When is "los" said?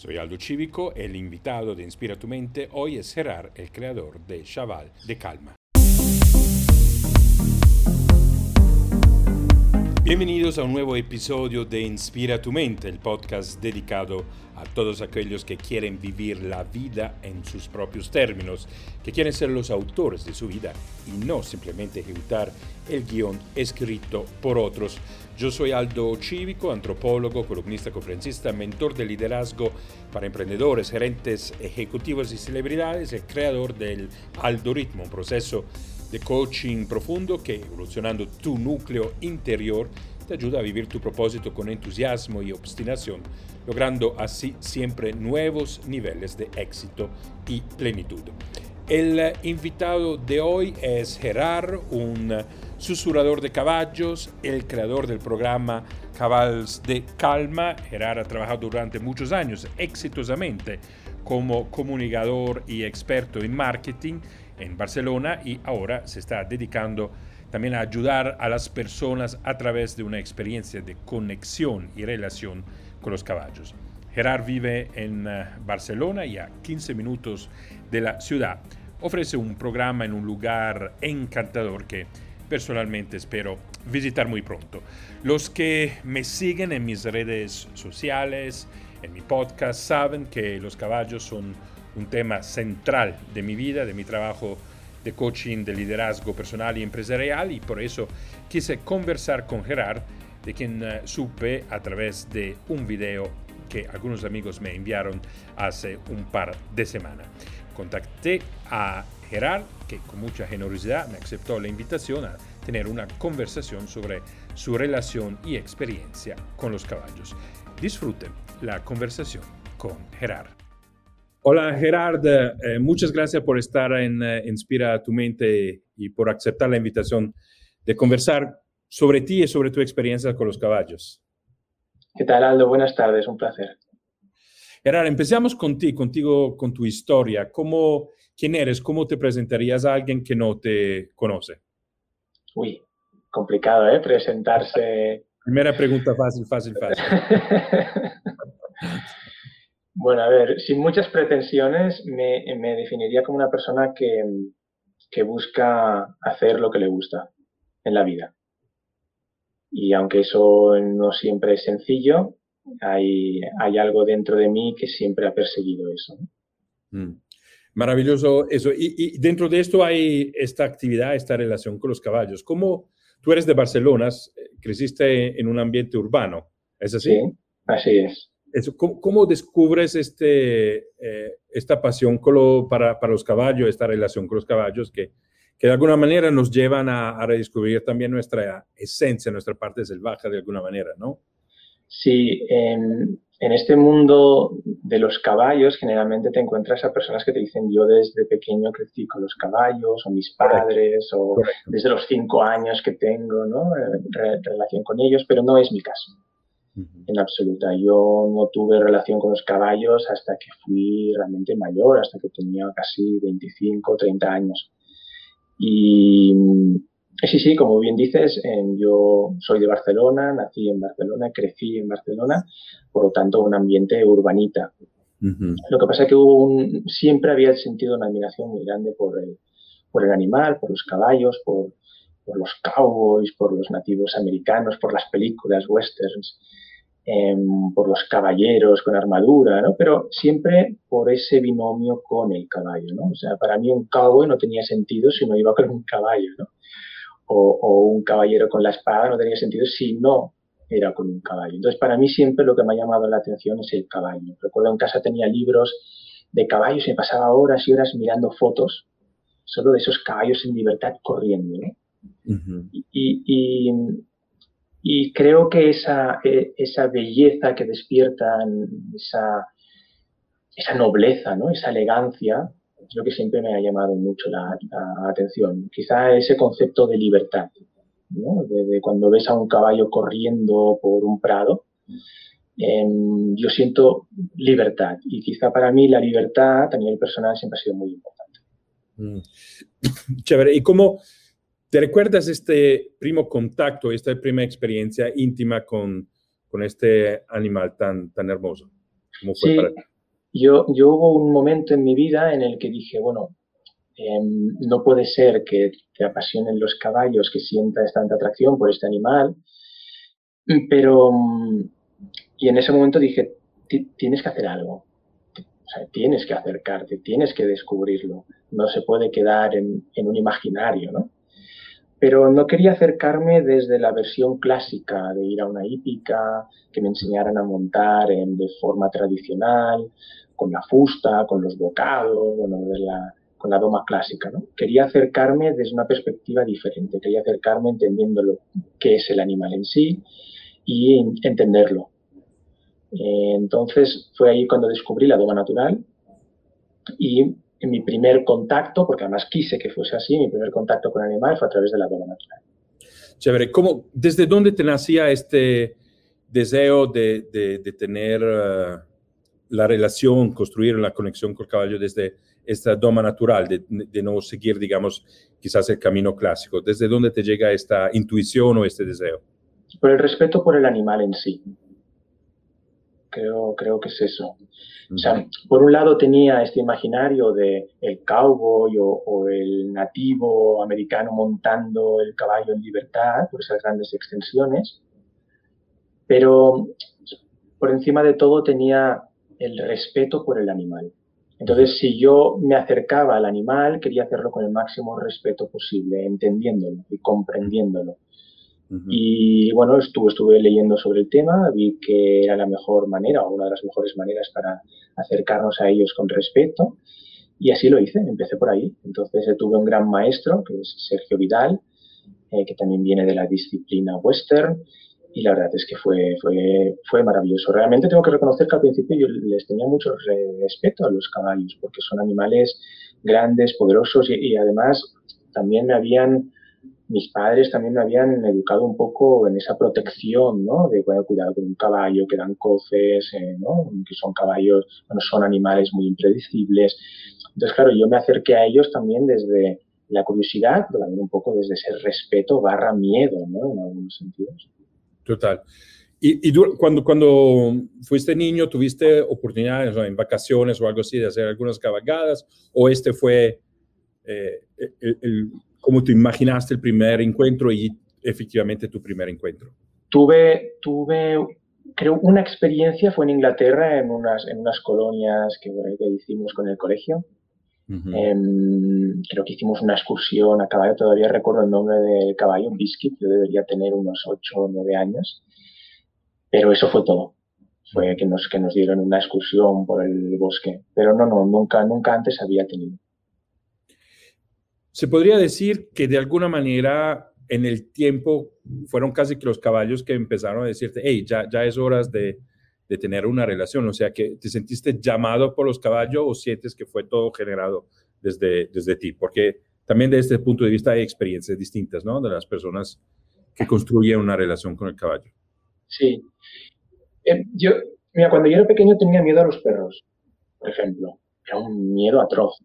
19.50-19.70, 73.12-73.24, 85.22-85.50, 90.58-90.76, 116.72-116.84, 130.48-130.58, 171.88-172.00, 183.12-183.24, 184.36-184.46, 194.98-195.18, 199.22-199.34, 201.88-202.06, 209.30-209.42, 230.70-230.84, 232.38-232.50, 233.52-233.68, 237.88-238.04, 306.58-306.76, 331.42-331.58, 420.90-421.08, 489.26-489.40, 495.46-495.58, 509.26-509.38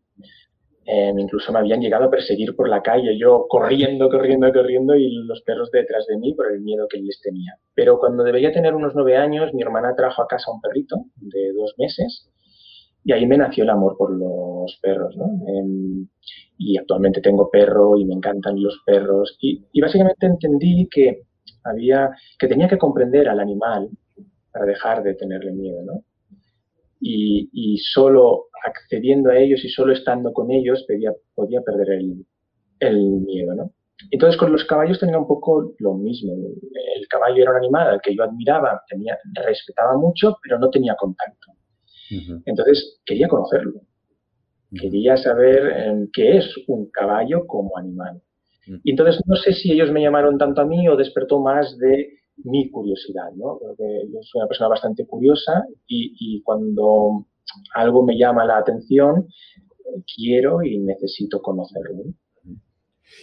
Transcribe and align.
Em, 0.85 1.17
incluso 1.17 1.53
me 1.53 1.59
habían 1.59 1.79
llegado 1.79 2.05
a 2.05 2.09
perseguir 2.09 2.55
por 2.55 2.67
la 2.67 2.81
calle, 2.81 3.17
yo 3.17 3.45
corriendo, 3.47 4.09
corriendo, 4.09 4.51
corriendo 4.51 4.95
y 4.95 5.09
los 5.25 5.41
perros 5.41 5.71
detrás 5.71 6.05
de 6.07 6.17
mí 6.17 6.33
por 6.33 6.51
el 6.51 6.59
miedo 6.59 6.87
que 6.89 6.99
les 6.99 7.21
tenía. 7.21 7.55
Pero 7.73 7.99
cuando 7.99 8.23
debería 8.23 8.51
tener 8.51 8.75
unos 8.75 8.93
nueve 8.93 9.15
años, 9.15 9.53
mi 9.53 9.61
hermana 9.61 9.95
trajo 9.95 10.21
a 10.21 10.27
casa 10.27 10.51
un 10.51 10.59
perrito 10.59 10.97
de 11.15 11.53
dos 11.53 11.73
meses 11.77 12.29
y 13.05 13.13
ahí 13.13 13.25
me 13.25 13.37
nació 13.37 13.63
el 13.63 13.69
amor 13.69 13.95
por 13.97 14.11
los 14.11 14.77
perros. 14.81 15.15
¿no? 15.15 15.25
Em, 15.47 16.07
y 16.57 16.77
actualmente 16.77 17.21
tengo 17.21 17.49
perro 17.49 17.97
y 17.97 18.05
me 18.05 18.13
encantan 18.13 18.61
los 18.61 18.81
perros. 18.85 19.37
Y, 19.39 19.65
y 19.71 19.81
básicamente 19.81 20.25
entendí 20.25 20.87
que, 20.89 21.23
había, 21.63 22.11
que 22.37 22.47
tenía 22.47 22.67
que 22.67 22.77
comprender 22.77 23.29
al 23.29 23.39
animal 23.39 23.89
para 24.51 24.65
dejar 24.65 25.03
de 25.03 25.15
tenerle 25.15 25.51
miedo. 25.53 25.81
¿no? 25.83 26.03
Y, 27.03 27.77
solo 27.77 28.45
accediendo 28.65 29.29
a 29.29 29.38
ellos 29.38 29.63
y 29.63 29.69
solo 29.69 29.93
estando 29.93 30.31
con 30.31 30.51
ellos 30.51 30.86
podía, 31.36 31.62
perder 31.62 31.89
el, 31.91 32.25
el, 32.79 33.01
miedo, 33.22 33.53
¿no? 33.55 33.72
Entonces 34.12 34.38
con 34.38 34.51
los 34.51 34.65
caballos 34.65 35.00
tenía 35.00 35.17
un 35.17 35.27
poco 35.27 35.75
lo 35.79 35.93
mismo. 35.95 36.33
El 36.33 37.07
caballo 37.07 37.41
era 37.41 37.51
un 37.51 37.57
animal 37.57 37.88
al 37.88 38.01
que 38.01 38.15
yo 38.15 38.24
admiraba, 38.24 38.81
tenía, 38.89 39.17
respetaba 39.45 39.98
mucho, 39.98 40.38
pero 40.41 40.60
no 40.60 40.69
tenía 40.69 40.95
contacto. 40.95 41.51
Entonces 42.45 43.01
quería 43.05 43.27
conocerlo. 43.27 43.81
Quería 44.79 45.17
saber 45.17 45.67
em, 45.77 46.10
qué 46.12 46.38
es 46.38 46.53
un 46.67 46.89
caballo 46.89 47.45
como 47.48 47.77
animal. 47.77 48.22
Y 48.83 48.91
entonces 48.91 49.22
no 49.25 49.36
sé 49.36 49.53
si 49.53 49.72
ellos 49.72 49.91
me 49.91 50.01
llamaron 50.01 50.38
tanto 50.38 50.62
a 50.62 50.65
mí 50.65 50.88
o 50.88 50.95
despertó 50.95 51.39
más 51.39 51.77
de 51.77 52.17
mi 52.37 52.69
curiosidad, 52.69 53.31
¿no? 53.35 53.57
Porque 53.59 53.83
yo 54.11 54.19
soy 54.21 54.39
una 54.39 54.47
persona 54.47 54.69
bastante 54.69 55.05
curiosa 55.05 55.65
y, 55.87 56.41
cuando 56.43 57.25
algo 57.75 58.03
me 58.03 58.17
llama 58.17 58.45
la 58.45 58.57
atención, 58.57 59.27
quiero 60.15 60.63
y 60.63 60.79
necesito 60.79 61.41
conocerlo. 61.41 62.03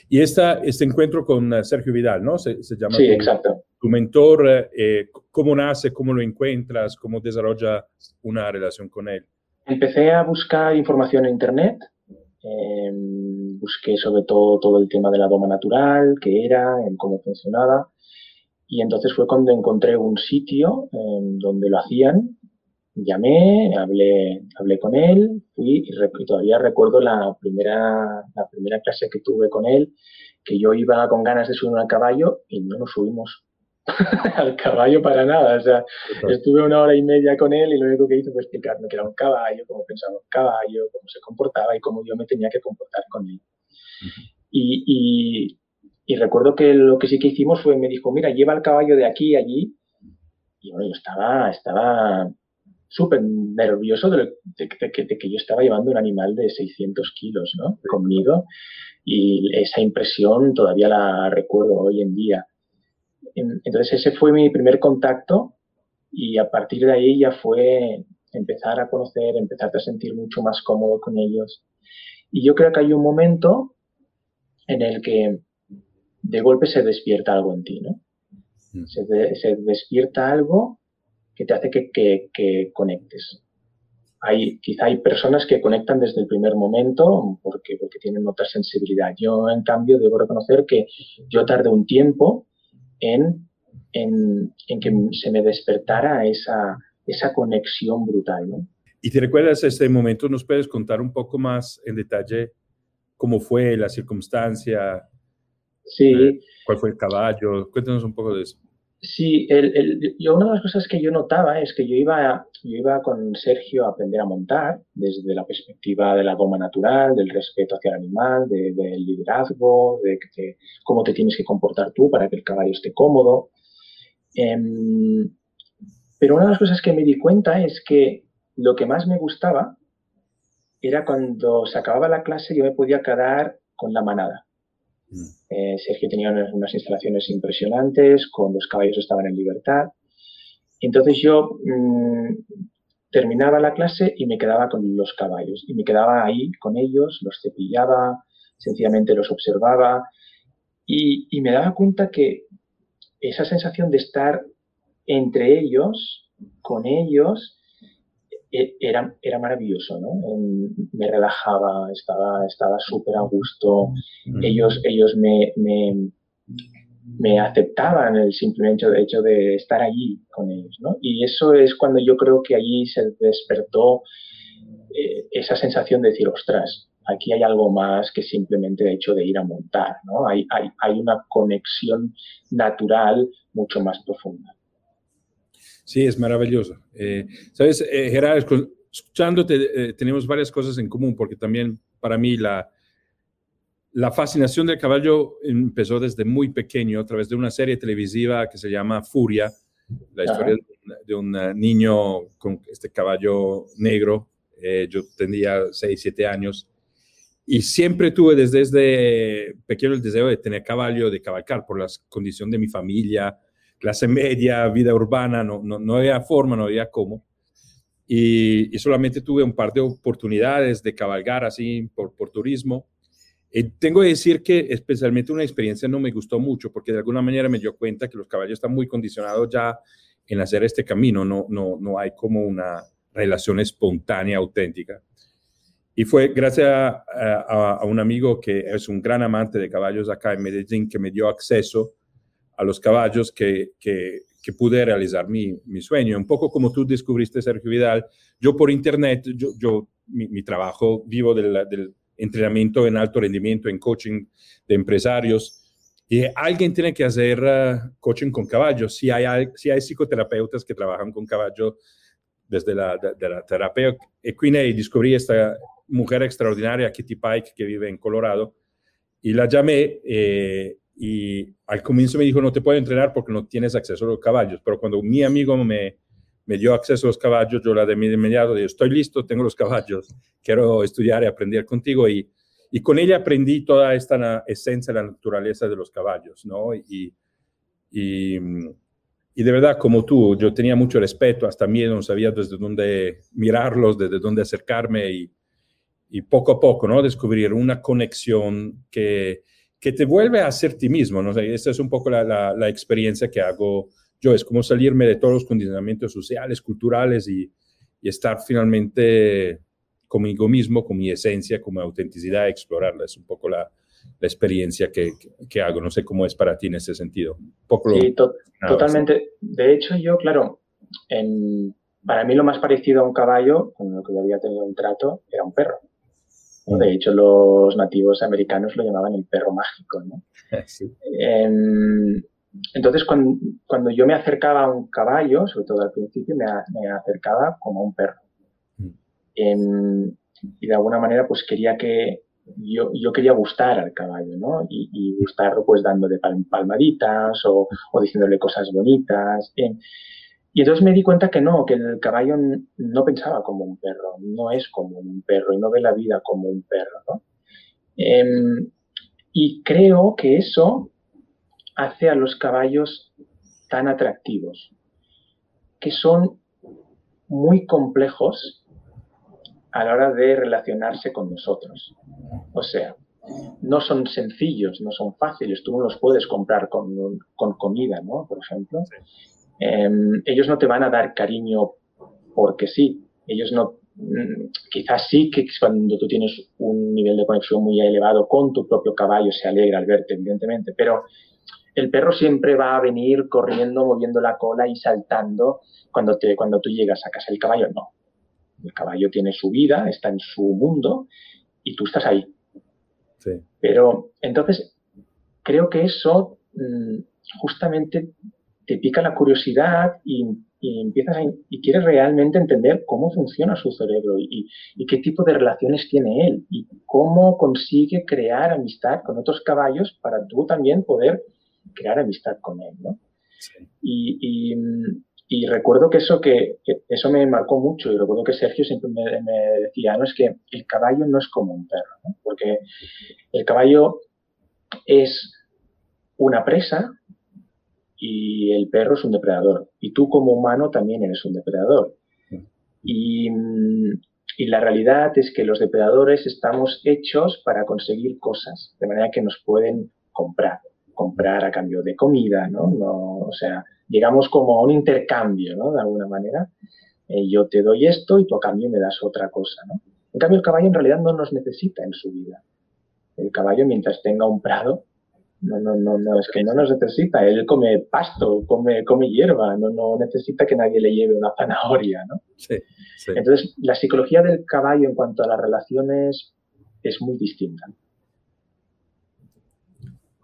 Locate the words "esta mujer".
265.15-266.25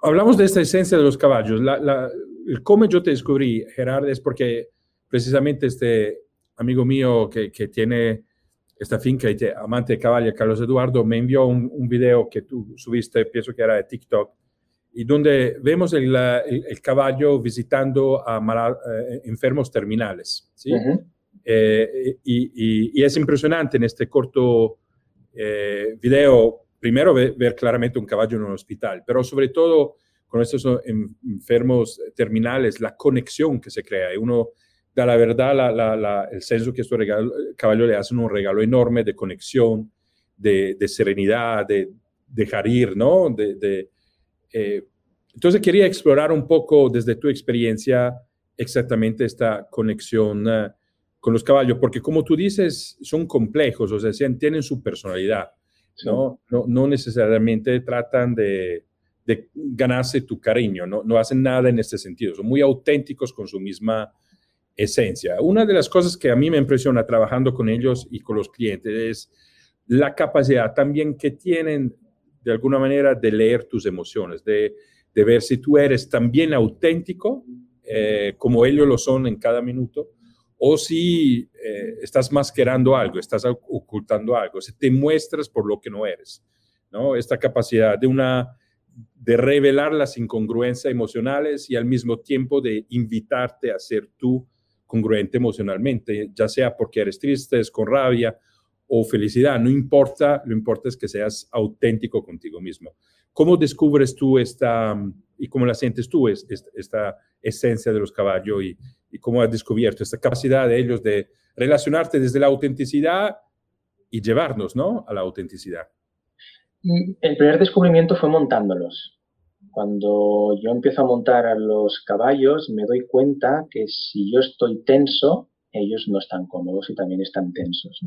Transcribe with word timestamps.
hablamos 0.07 0.37
de 0.37 0.44
esta 0.44 0.61
esencia 0.61 0.96
de 0.96 1.05
los 1.05 1.18
caballos. 1.18 1.61
el 2.46 2.62
cómo 2.62 2.85
yo 2.87 3.02
te 3.02 3.11
descubrí, 3.11 3.64
Gerard, 3.74 4.09
es 4.09 4.20
porque 4.20 4.68
precisamente 5.09 5.66
este 5.66 6.20
amigo 6.57 6.85
mío 6.85 7.29
que, 7.29 7.50
tiene 7.68 8.24
esta 8.79 8.98
finca 8.98 9.31
y 9.31 9.37
amante 9.57 9.94
de 9.94 9.98
caballos, 9.98 10.35
Carlos 10.35 10.61
Eduardo, 10.61 11.05
me 11.05 11.18
envió 11.18 11.46
un, 11.46 11.88
video 11.88 12.29
que 12.31 12.42
tú 12.42 12.74
subiste, 12.76 13.26
pienso 13.26 13.55
que 13.55 13.62
era 13.62 13.74
de 13.76 13.85
TikTok, 13.85 14.31
y 14.99 15.05
donde 15.05 15.59
vemos 15.61 15.93
el, 15.93 16.11
caballo 16.83 17.39
visitando 17.39 18.27
a 18.27 18.39
eh, 18.39 19.21
enfermos 19.25 19.71
terminales. 19.71 20.51
¿sí? 20.55 20.73
Eh, 21.45 22.17
y, 22.25 23.03
es 23.05 23.15
impresionante 23.19 23.77
en 23.77 23.85
este 23.85 24.09
corto 24.09 24.79
eh, 25.35 25.99
video 26.01 26.63
primero 26.81 27.13
ver, 27.13 27.55
claramente 27.55 27.99
un 27.99 28.07
caballo 28.07 28.39
en 28.39 28.45
un 28.45 28.53
hospital, 28.53 29.05
pero 29.07 29.23
sobre 29.23 29.51
todo 29.51 29.97
con 30.27 30.41
estos 30.41 30.67
enfermos 30.87 32.01
terminales, 32.15 32.81
la 32.81 32.97
conexión 32.97 33.61
que 33.61 33.69
se 33.69 33.83
crea. 33.83 34.15
Y 34.15 34.17
uno 34.17 34.49
da 34.95 35.05
la 35.05 35.17
verdad, 35.17 36.33
el 36.33 36.41
senso 36.41 36.73
que 36.73 36.81
este 36.81 36.97
caballo 37.55 37.87
le 37.87 37.97
hace 37.97 38.15
un 38.15 38.31
regalo 38.31 38.63
enorme 38.63 39.05
de 39.05 39.15
conexión, 39.15 39.93
de, 40.35 40.77
serenidad, 40.89 41.67
de 41.67 41.91
dejar 42.27 42.67
ir, 42.67 42.97
¿no? 42.97 43.29
De, 43.29 43.91
eh, 44.59 44.88
entonces 45.35 45.61
quería 45.61 45.85
explorar 45.85 46.33
un 46.33 46.49
poco 46.49 46.88
desde 46.88 47.14
tu 47.16 47.29
experiencia 47.29 48.14
exactamente 48.57 49.27
esta 49.27 49.66
conexión 49.71 50.49
eh, 50.49 50.71
con 51.21 51.35
los 51.35 51.45
caballos, 51.45 51.77
porque 51.79 52.01
como 52.01 52.25
tú 52.25 52.35
dices, 52.35 52.97
son 53.03 53.27
complejos, 53.27 53.92
o 53.92 54.01
sea, 54.01 54.11
tienen 54.38 54.62
su 54.62 54.83
personalidad. 54.83 55.51
¿no? 56.07 56.40
No, 56.49 56.87
necesariamente 56.87 57.81
tratan 57.81 58.35
de, 58.35 58.85
ganarse 59.55 60.23
tu 60.23 60.40
cariño, 60.40 60.87
¿no? 60.87 61.03
no 61.05 61.19
hacen 61.19 61.42
nada 61.42 61.69
en 61.69 61.79
este 61.79 61.99
sentido, 61.99 62.35
son 62.35 62.47
muy 62.47 62.62
auténticos 62.62 63.33
con 63.35 63.47
su 63.47 63.61
misma 63.61 64.11
esencia. 64.75 65.37
Una 65.40 65.66
de 65.66 65.75
las 65.75 65.88
cosas 65.88 66.16
que 66.16 66.31
a 66.31 66.37
mí 66.37 66.51
me 66.51 66.59
impresiona 66.59 67.05
trabajando 67.05 67.53
con 67.53 67.69
ellos 67.69 68.09
y 68.11 68.21
con 68.21 68.37
los 68.37 68.49
clientes 68.49 68.95
es 68.95 69.33
la 69.87 70.14
capacidad 70.14 70.73
también 70.73 71.16
que 71.19 71.33
tienen 71.33 71.95
de 72.47 72.53
alguna 72.53 72.79
manera 72.79 73.13
de 73.13 73.33
leer 73.33 73.65
tus 73.65 73.87
emociones, 73.87 74.45
de, 74.45 74.73
ver 75.13 75.43
si 75.43 75.57
tú 75.57 75.79
eres 75.79 76.09
también 76.09 76.55
auténtico 76.55 77.45
eh, 77.83 78.35
como 78.39 78.65
ellos 78.65 78.87
lo 78.87 78.99
son 78.99 79.27
en 79.27 79.37
cada 79.37 79.61
minuto 79.63 80.13
o 80.59 80.77
si 80.77 81.49
eh, 81.55 81.95
estás 82.03 82.31
masquerando 82.31 82.95
algo, 82.95 83.19
estás 83.19 83.45
ocultando 83.45 84.37
algo, 84.37 84.61
si 84.61 84.77
te 84.77 84.91
muestras 84.91 85.49
por 85.49 85.67
lo 85.67 85.81
que 85.81 85.91
no 85.91 86.07
eres, 86.07 86.45
¿no? 86.93 87.17
Esta 87.17 87.37
capacidad 87.39 87.99
de 87.99 88.07
una 88.07 88.57
de 89.15 89.37
revelar 89.37 89.93
las 89.93 90.17
incongruencias 90.17 90.91
emocionales 90.91 91.69
y 91.69 91.77
al 91.77 91.85
mismo 91.85 92.21
tiempo 92.21 92.61
de 92.61 92.87
invitarte 92.91 93.73
a 93.73 93.79
ser 93.79 94.09
tú 94.17 94.47
congruente 94.87 95.39
emocionalmente, 95.39 96.31
ya 96.33 96.47
sea 96.49 96.77
porque 96.77 97.01
eres 97.01 97.19
triste, 97.19 97.59
es 97.59 97.71
con 97.71 97.89
rabia 97.89 98.39
o 98.88 99.05
felicidad, 99.05 99.59
no 99.59 99.70
importa, 99.70 100.42
lo 100.46 100.55
importante 100.55 100.90
es 100.90 100.96
que 100.96 101.09
seas 101.09 101.49
auténtico 101.51 102.22
contigo 102.25 102.61
mismo. 102.61 102.96
¿Cómo 103.33 103.57
descubres 103.57 104.14
tú 104.14 104.38
esta, 104.38 104.96
y 105.38 105.49
cómo 105.49 105.66
la 105.66 105.75
sientes 105.75 106.09
tú, 106.09 106.29
esta 106.29 107.16
esencia 107.42 107.92
de 107.92 108.01
los 108.01 108.12
caballos 108.12 108.62
y, 108.62 108.77
cómo 109.18 109.40
has 109.40 109.51
descubierto 109.51 110.03
esta 110.03 110.18
capacidad 110.18 110.68
de 110.68 110.79
ellos 110.79 111.03
de 111.03 111.29
relacionarte 111.57 112.20
desde 112.20 112.38
la 112.38 112.49
autenticidad 112.49 113.37
y 114.11 114.20
llevarnos 114.20 114.77
¿no? 114.77 115.07
a 115.09 115.14
la 115.14 115.22
autenticidad. 115.22 115.88
El 116.83 117.37
primer 117.38 117.59
descubrimiento 117.59 118.14
fue 118.16 118.29
montándolos. 118.29 119.18
Cuando 119.70 120.59
yo 120.62 120.70
empiezo 120.70 121.01
a 121.01 121.07
montar 121.07 121.46
a 121.46 121.55
los 121.55 122.03
caballos, 122.07 122.68
me 122.68 122.85
doy 122.85 123.07
cuenta 123.07 123.66
que 123.70 123.87
si 123.88 124.31
yo 124.31 124.40
estoy 124.40 124.85
tenso, 124.85 125.49
ellos 125.72 126.05
no 126.09 126.18
están 126.18 126.46
cómodos 126.46 126.90
y 126.90 126.94
también 126.94 127.22
están 127.22 127.53
tensos. 127.55 127.99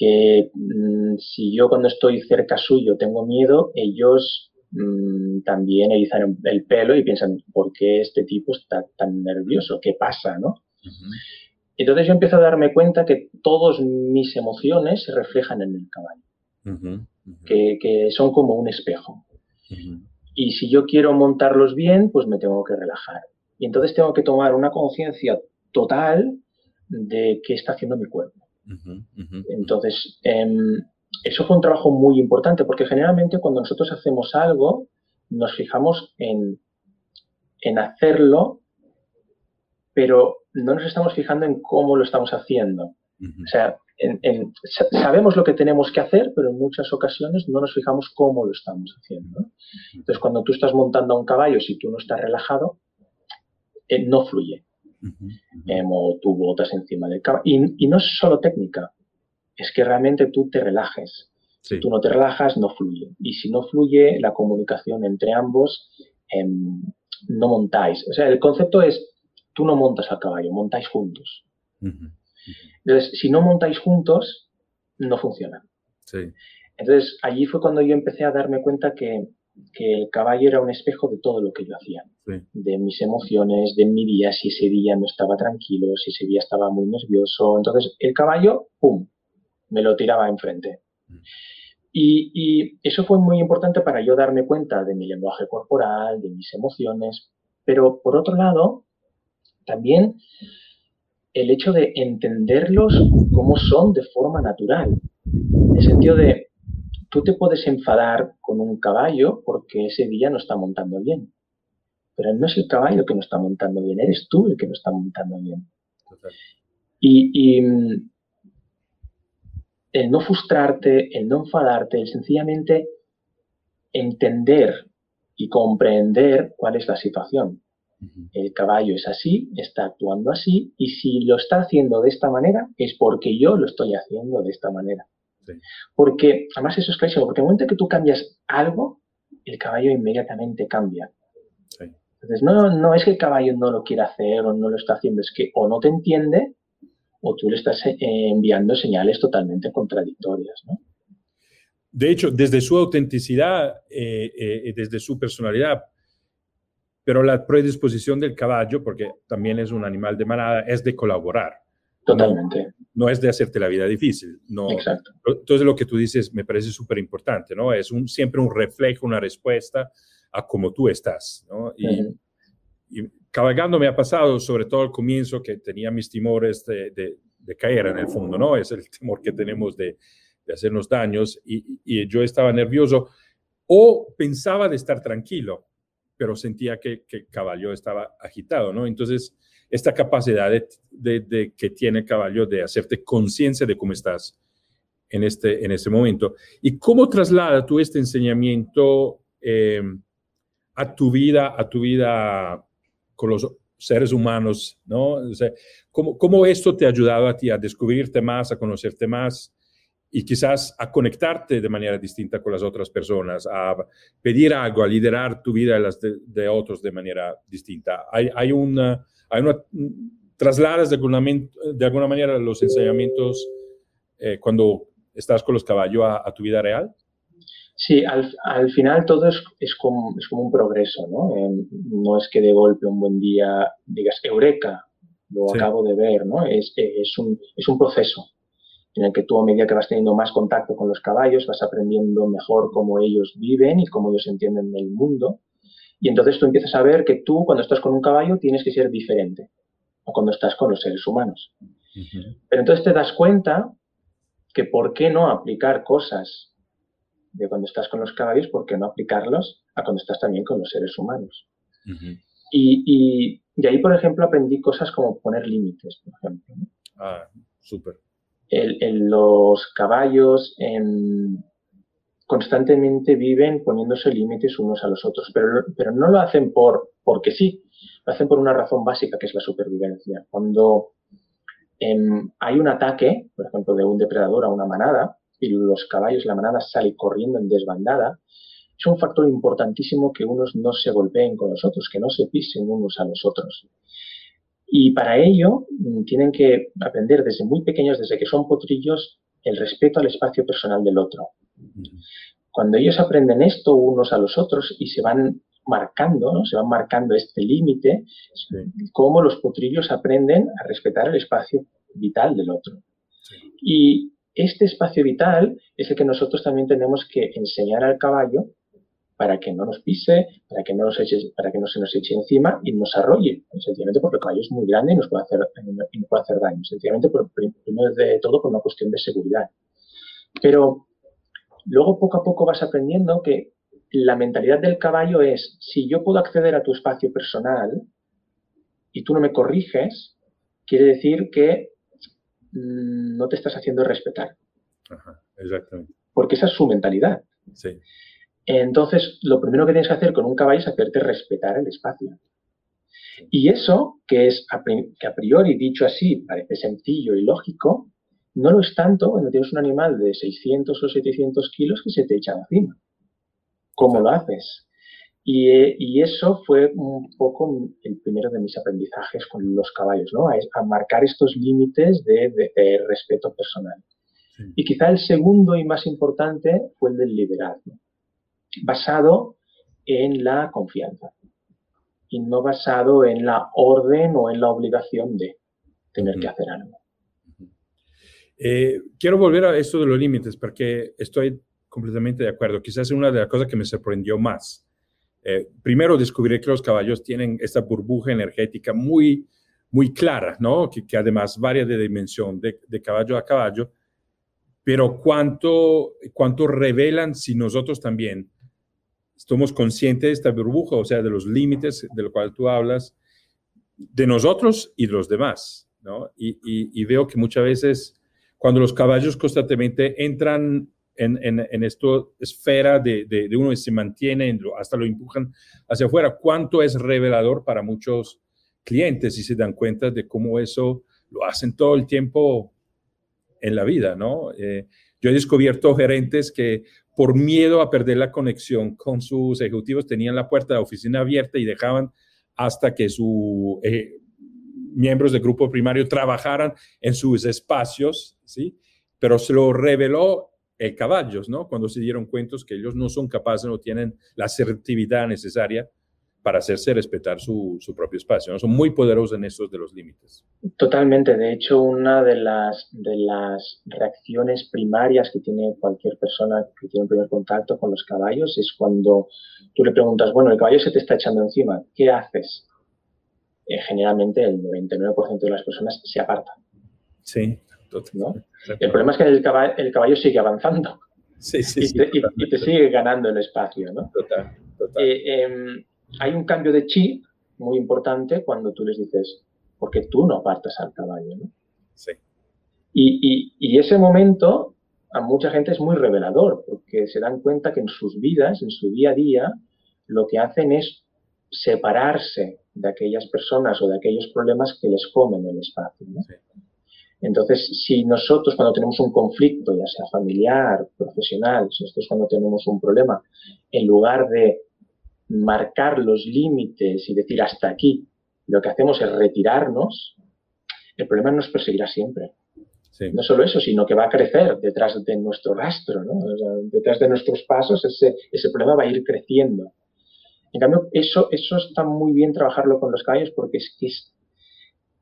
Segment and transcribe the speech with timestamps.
[0.00, 6.64] Que mm, si yo cuando estoy cerca suyo tengo miedo, ellos Mm, también erizan el
[6.64, 9.80] pelo y piensan, ¿por qué este tipo está tan nervioso?
[9.82, 10.38] ¿Qué pasa?
[10.38, 10.62] ¿no?
[11.76, 17.06] Entonces yo empiezo a darme cuenta que todas mis emociones se reflejan en el caballo,
[17.46, 19.24] Que, son como un espejo.
[20.34, 23.22] Y si yo quiero montarlos bien, pues me tengo que relajar.
[23.58, 25.38] Y entonces tengo que tomar una conciencia
[25.72, 26.38] total
[26.88, 28.46] de qué está haciendo mi cuerpo.
[29.70, 30.82] Entonces, em,
[31.24, 34.88] eso fue un trabajo muy importante porque generalmente cuando nosotros hacemos algo,
[35.28, 36.60] nos fijamos en,
[37.60, 38.60] en hacerlo,
[39.92, 42.94] pero no nos estamos fijando en cómo lo estamos haciendo.
[43.20, 43.76] O sea,
[44.92, 48.52] sabemos lo que tenemos que hacer, pero en muchas ocasiones no nos fijamos cómo lo
[48.52, 49.50] estamos haciendo.
[49.94, 52.78] Entonces, cuando tú estás montando a un caballo, si tú no estás relajado,
[53.88, 54.64] eh, no fluye.
[55.66, 57.42] Em, o tú botas encima del caballo.
[57.44, 58.92] Y, no es solo técnica,
[59.62, 61.30] es que realmente tú te relajes.
[61.62, 63.10] Si tú no te relajas, no fluye.
[63.18, 65.90] Y si no fluye, la comunicación entre ambos
[66.30, 66.82] em,
[67.28, 68.04] no montáis.
[68.08, 68.98] O sea, el concepto es,
[69.54, 71.44] tú no montas al caballo, montáis juntos.
[72.84, 74.48] Entonces, si no montáis juntos,
[74.98, 75.62] no funciona.
[76.76, 79.28] Entonces, allí fue cuando yo empecé a darme cuenta que,
[79.78, 82.02] el caballo era un espejo de todo lo que yo hacía.
[82.54, 86.38] De mis emociones, de mi día, si ese día no estaba tranquilo, si ese día
[86.38, 87.58] estaba muy nervioso.
[87.58, 89.06] Entonces, el caballo, ¡pum!,
[89.70, 90.80] me lo tiraba enfrente.
[91.08, 91.16] Mm.
[91.92, 96.28] Y, y, eso fue muy importante para yo darme cuenta de mi lenguaje corporal, de
[96.30, 97.30] mis emociones,
[97.64, 98.84] pero por otro lado,
[99.66, 100.16] también
[101.32, 102.94] el hecho de entenderlos
[103.32, 104.94] como son de forma natural.
[105.24, 106.48] En el sentido de,
[107.08, 111.32] tú te puedes enfadar con un caballo porque ese día no está montando bien.
[112.16, 114.72] Pero no es el caballo que no está montando bien, eres tú el que no
[114.72, 115.66] está montando bien.
[116.98, 117.62] Y, y,
[119.92, 122.88] el no frustrarte, el no enfadarte, el sencillamente
[123.92, 124.86] entender
[125.36, 127.62] y comprender cuál es la situación.
[128.32, 132.68] El caballo es así, está actuando así, y si lo está haciendo de esta manera,
[132.78, 135.06] es porque yo lo estoy haciendo de esta manera.
[135.94, 139.00] Porque, además eso es clarísimo, porque en el momento que tú cambias algo,
[139.44, 141.10] el caballo inmediatamente cambia.
[141.78, 144.94] Entonces, no, no es que el caballo no lo quiera hacer o no lo está
[144.94, 146.54] haciendo, es que o no te entiende
[147.20, 150.62] o tú le estás eh, enviando señales totalmente contradictorias.
[150.66, 150.80] ¿no?
[151.92, 155.82] De hecho, desde su autenticidad, eh, eh, desde su personalidad,
[157.04, 161.54] pero la predisposición del caballo, porque también es un animal de manada, es de colaborar.
[162.04, 162.74] Totalmente.
[162.94, 164.40] No, es de hacerte la vida difícil.
[164.48, 164.70] No.
[164.70, 165.12] Exacto.
[165.26, 167.72] Entonces lo que tú dices me parece súper importante, ¿no?
[167.72, 169.90] Es un, siempre un reflejo, una respuesta
[170.32, 171.72] a cómo tú estás, ¿no?
[171.76, 172.14] Y,
[172.90, 177.56] y cabalgando me ha pasado, sobre todo al comienzo, que tenía mis temores de, de,
[177.56, 178.56] caer en el fondo, ¿no?
[178.56, 179.98] Es el temor que tenemos de,
[180.46, 183.08] de hacernos daños y, y, yo estaba nervioso
[183.66, 185.66] o pensaba de estar tranquilo,
[186.16, 188.86] pero sentía que, que el caballo estaba agitado, ¿no?
[188.86, 189.36] Entonces,
[189.70, 190.50] esta capacidad
[190.90, 194.38] de, que tiene el caballo de hacerte conciencia de cómo estás
[195.08, 196.34] en este, en este momento.
[196.60, 199.80] ¿Y cómo traslada tú este enseñamiento eh,
[200.74, 202.64] a tu vida, a tu vida
[203.20, 205.10] con los seres humanos, ¿no?
[205.10, 205.52] O sea,
[205.90, 209.54] ¿cómo, ¿cómo, esto te ha ayudado a ti a descubrirte más, a conocerte más
[210.10, 213.76] y quizás a conectarte de manera distinta con las otras personas, a
[214.22, 218.06] pedir algo, a liderar tu vida de las de, otros de manera distinta?
[218.10, 219.56] Hay, hay una, hay una,
[220.38, 223.46] trasladas de alguna, de alguna manera los enseñamientos
[224.18, 226.94] eh, cuando estás con los caballos a tu vida real?
[227.82, 231.30] Sí, al, al final todo es, es, como, es como un progreso, ¿no?
[231.70, 234.84] no es que de golpe un buen día digas, eureka,
[235.30, 236.44] lo acabo de ver, ¿no?
[236.44, 238.26] Es, es, un, es un proceso
[238.96, 241.62] en el que tú a medida que vas teniendo más contacto con los caballos vas
[241.62, 245.40] aprendiendo mejor cómo ellos viven y cómo ellos entienden el mundo.
[246.00, 248.72] Y entonces tú empiezas a ver que tú cuando estás con un caballo tienes que
[248.72, 249.48] ser diferente
[250.06, 251.50] a cuando estás con los seres humanos.
[252.48, 253.72] Pero entonces te das cuenta
[254.52, 256.49] que por qué no aplicar cosas
[257.32, 260.58] de cuando estás con los caballos, ¿por qué no aplicarlos a cuando estás también con
[260.58, 261.46] los seres humanos?
[262.52, 266.54] y, y, de ahí, por ejemplo, aprendí cosas como poner límites, por ejemplo.
[266.96, 267.28] Ah,
[267.60, 267.96] súper.
[268.50, 270.56] los caballos
[272.26, 277.32] constantemente viven poniéndose límites unos a los otros, pero, pero no lo hacen por porque
[277.32, 277.64] sí,
[278.06, 280.24] lo hacen por una razón básica que es la supervivencia.
[280.30, 280.92] Cuando
[281.78, 286.24] em, hay un ataque, por ejemplo, de un depredador a una manada, y los caballos,
[286.24, 288.18] la manada sale corriendo en desbandada,
[288.78, 292.26] es un factor importantísimo que unos no se golpeen con los otros, que no se
[292.26, 293.66] pisen unos a los otros.
[294.66, 299.56] Y para ello mm, tienen que aprender desde muy pequeños, desde que son potrillos, el
[299.56, 301.28] respeto al espacio personal del otro.
[302.50, 307.14] Cuando ellos aprenden esto unos a los otros y se van marcando, se van marcando
[307.14, 308.04] este límite,
[308.92, 312.78] cómo los potrillos aprenden a respetar el espacio vital del otro.
[313.62, 314.12] Y
[314.44, 318.46] este espacio vital es el que nosotros también tenemos que enseñar al caballo
[319.16, 321.94] para que no nos pise, para que no, nos eche, para que no se nos
[321.94, 325.24] eche encima y nos arrolle, sencillamente porque el caballo es muy grande y nos puede
[325.24, 329.50] hacer, daño, sencillamente primero de todo por una cuestión de seguridad.
[330.40, 330.86] Pero
[331.66, 333.52] luego poco a poco vas aprendiendo que
[333.92, 337.82] la mentalidad del caballo es, si yo puedo acceder a tu espacio personal
[338.92, 340.16] y tú no me corriges,
[340.66, 341.69] quiere decir que
[342.52, 344.36] no te estás haciendo respetar.
[344.88, 345.92] Ajá, exactamente.
[346.12, 347.22] Porque esa es su mentalidad.
[347.54, 347.78] Sí.
[348.46, 352.18] Entonces, lo primero que tienes que hacer con un caballo es hacerte respetar el espacio.
[353.30, 354.46] Y eso, que es
[354.98, 357.90] que a priori dicho así parece sencillo y lógico,
[358.34, 362.06] no lo es tanto cuando tienes un animal de 600 o 700 kilos que se
[362.06, 362.76] te echa encima.
[363.74, 364.66] ¿Cómo lo haces?
[365.22, 370.28] Y, eso fue un poco el primero de mis aprendizajes con los caballos, ¿no?
[370.28, 373.76] A, marcar estos límites de, respeto personal.
[374.56, 377.72] Y quizá el segundo y más importante fue el del liderazgo
[378.62, 379.36] basado
[379.84, 381.12] en la confianza
[382.08, 385.36] y no basado en la orden o en la obligación de
[385.92, 386.78] tener que hacer algo.
[388.38, 392.62] Eh, quiero volver a esto de los límites porque estoy completamente de acuerdo.
[392.62, 394.66] Quizás es una de las cosas que me sorprendió más.
[395.22, 399.26] Eh, primero descubrí que los caballos tienen esta burbuja energética muy,
[399.70, 400.70] muy clara, ¿no?
[400.70, 403.70] Que, además varía de dimensión de, caballo a caballo,
[404.64, 408.30] pero cuánto, cuánto revelan si nosotros también
[409.16, 412.96] estamos conscientes de esta burbuja, o sea, de los límites de lo cual tú hablas,
[413.76, 416.10] de nosotros y de los demás, ¿no?
[416.16, 418.00] Y, veo que muchas veces
[418.38, 421.86] cuando los caballos constantemente entran en, en, esta
[422.18, 425.32] esfera de, de, uno y se mantiene, hasta lo empujan
[425.68, 428.20] hacia afuera, cuánto es revelador para muchos
[428.64, 432.52] clientes y se dan cuenta de cómo eso lo hacen todo el tiempo
[433.40, 434.32] en la vida, ¿no?
[434.32, 434.66] Eh,
[435.00, 440.14] yo he descubierto gerentes que por miedo a perder la conexión con sus ejecutivos, tenían
[440.14, 441.90] la puerta de la oficina abierta y dejaban
[442.36, 444.00] hasta que sus eh,
[444.74, 448.58] miembros del grupo primario trabajaran en sus espacios, ¿sí?
[448.98, 451.48] Pero se lo reveló el caballos, ¿no?
[451.48, 455.66] Cuando se dieron cuenta que ellos no son capaces, no tienen la asertividad necesaria
[456.22, 458.30] para hacerse respetar su, propio espacio.
[458.30, 458.38] ¿no?
[458.38, 460.22] Son muy poderosos en esos de los límites.
[460.58, 461.16] Totalmente.
[461.16, 466.82] De hecho, una de las, de las reacciones primarias que tiene cualquier persona que tiene
[466.82, 469.08] un primer contacto con los caballos es cuando
[469.54, 472.46] tú le preguntas, bueno, el caballo se te está echando encima, ¿qué haces?
[473.46, 476.36] Eh, generalmente el 99% de las personas se apartan.
[477.02, 477.38] Sí,
[478.58, 480.80] El problema es que el caballo, el caballo sigue avanzando.
[481.22, 483.90] Sí, sí, y, te, y, te, sigue ganando el espacio, ¿no?
[483.92, 484.82] Total, total.
[484.82, 485.62] Eh, em,
[485.98, 487.04] hay un cambio de chip
[487.36, 489.22] muy importante cuando tú les dices,
[489.58, 491.30] porque tú no apartas al caballo, ¿no?
[491.74, 491.92] Sí.
[492.72, 494.54] Y, y, ese momento
[494.92, 498.50] a mucha gente es muy revelador, porque se dan cuenta que en sus vidas, en
[498.50, 499.30] su día a día,
[499.88, 500.84] lo que hacen es
[501.30, 505.86] separarse de aquellas personas o de aquellos problemas que les comen el espacio.
[505.88, 506.00] ¿no?
[507.02, 512.46] Entonces, si nosotros cuando tenemos un conflicto, ya sea familiar, profesional, si nosotros cuando tenemos
[512.46, 513.02] un problema,
[513.50, 514.40] en lugar de
[515.08, 517.86] marcar los límites y decir hasta aquí,
[518.26, 519.96] lo que hacemos es retirarnos,
[520.76, 522.12] el problema nos perseguirá siempre.
[522.94, 526.00] No solo eso, sino que va a crecer detrás de nuestro rastro, ¿no?
[526.50, 529.52] detrás de nuestros pasos, ese, ese problema va a ir creciendo.
[530.32, 533.66] En cambio, eso, eso está muy bien trabajarlo con los caballos porque es que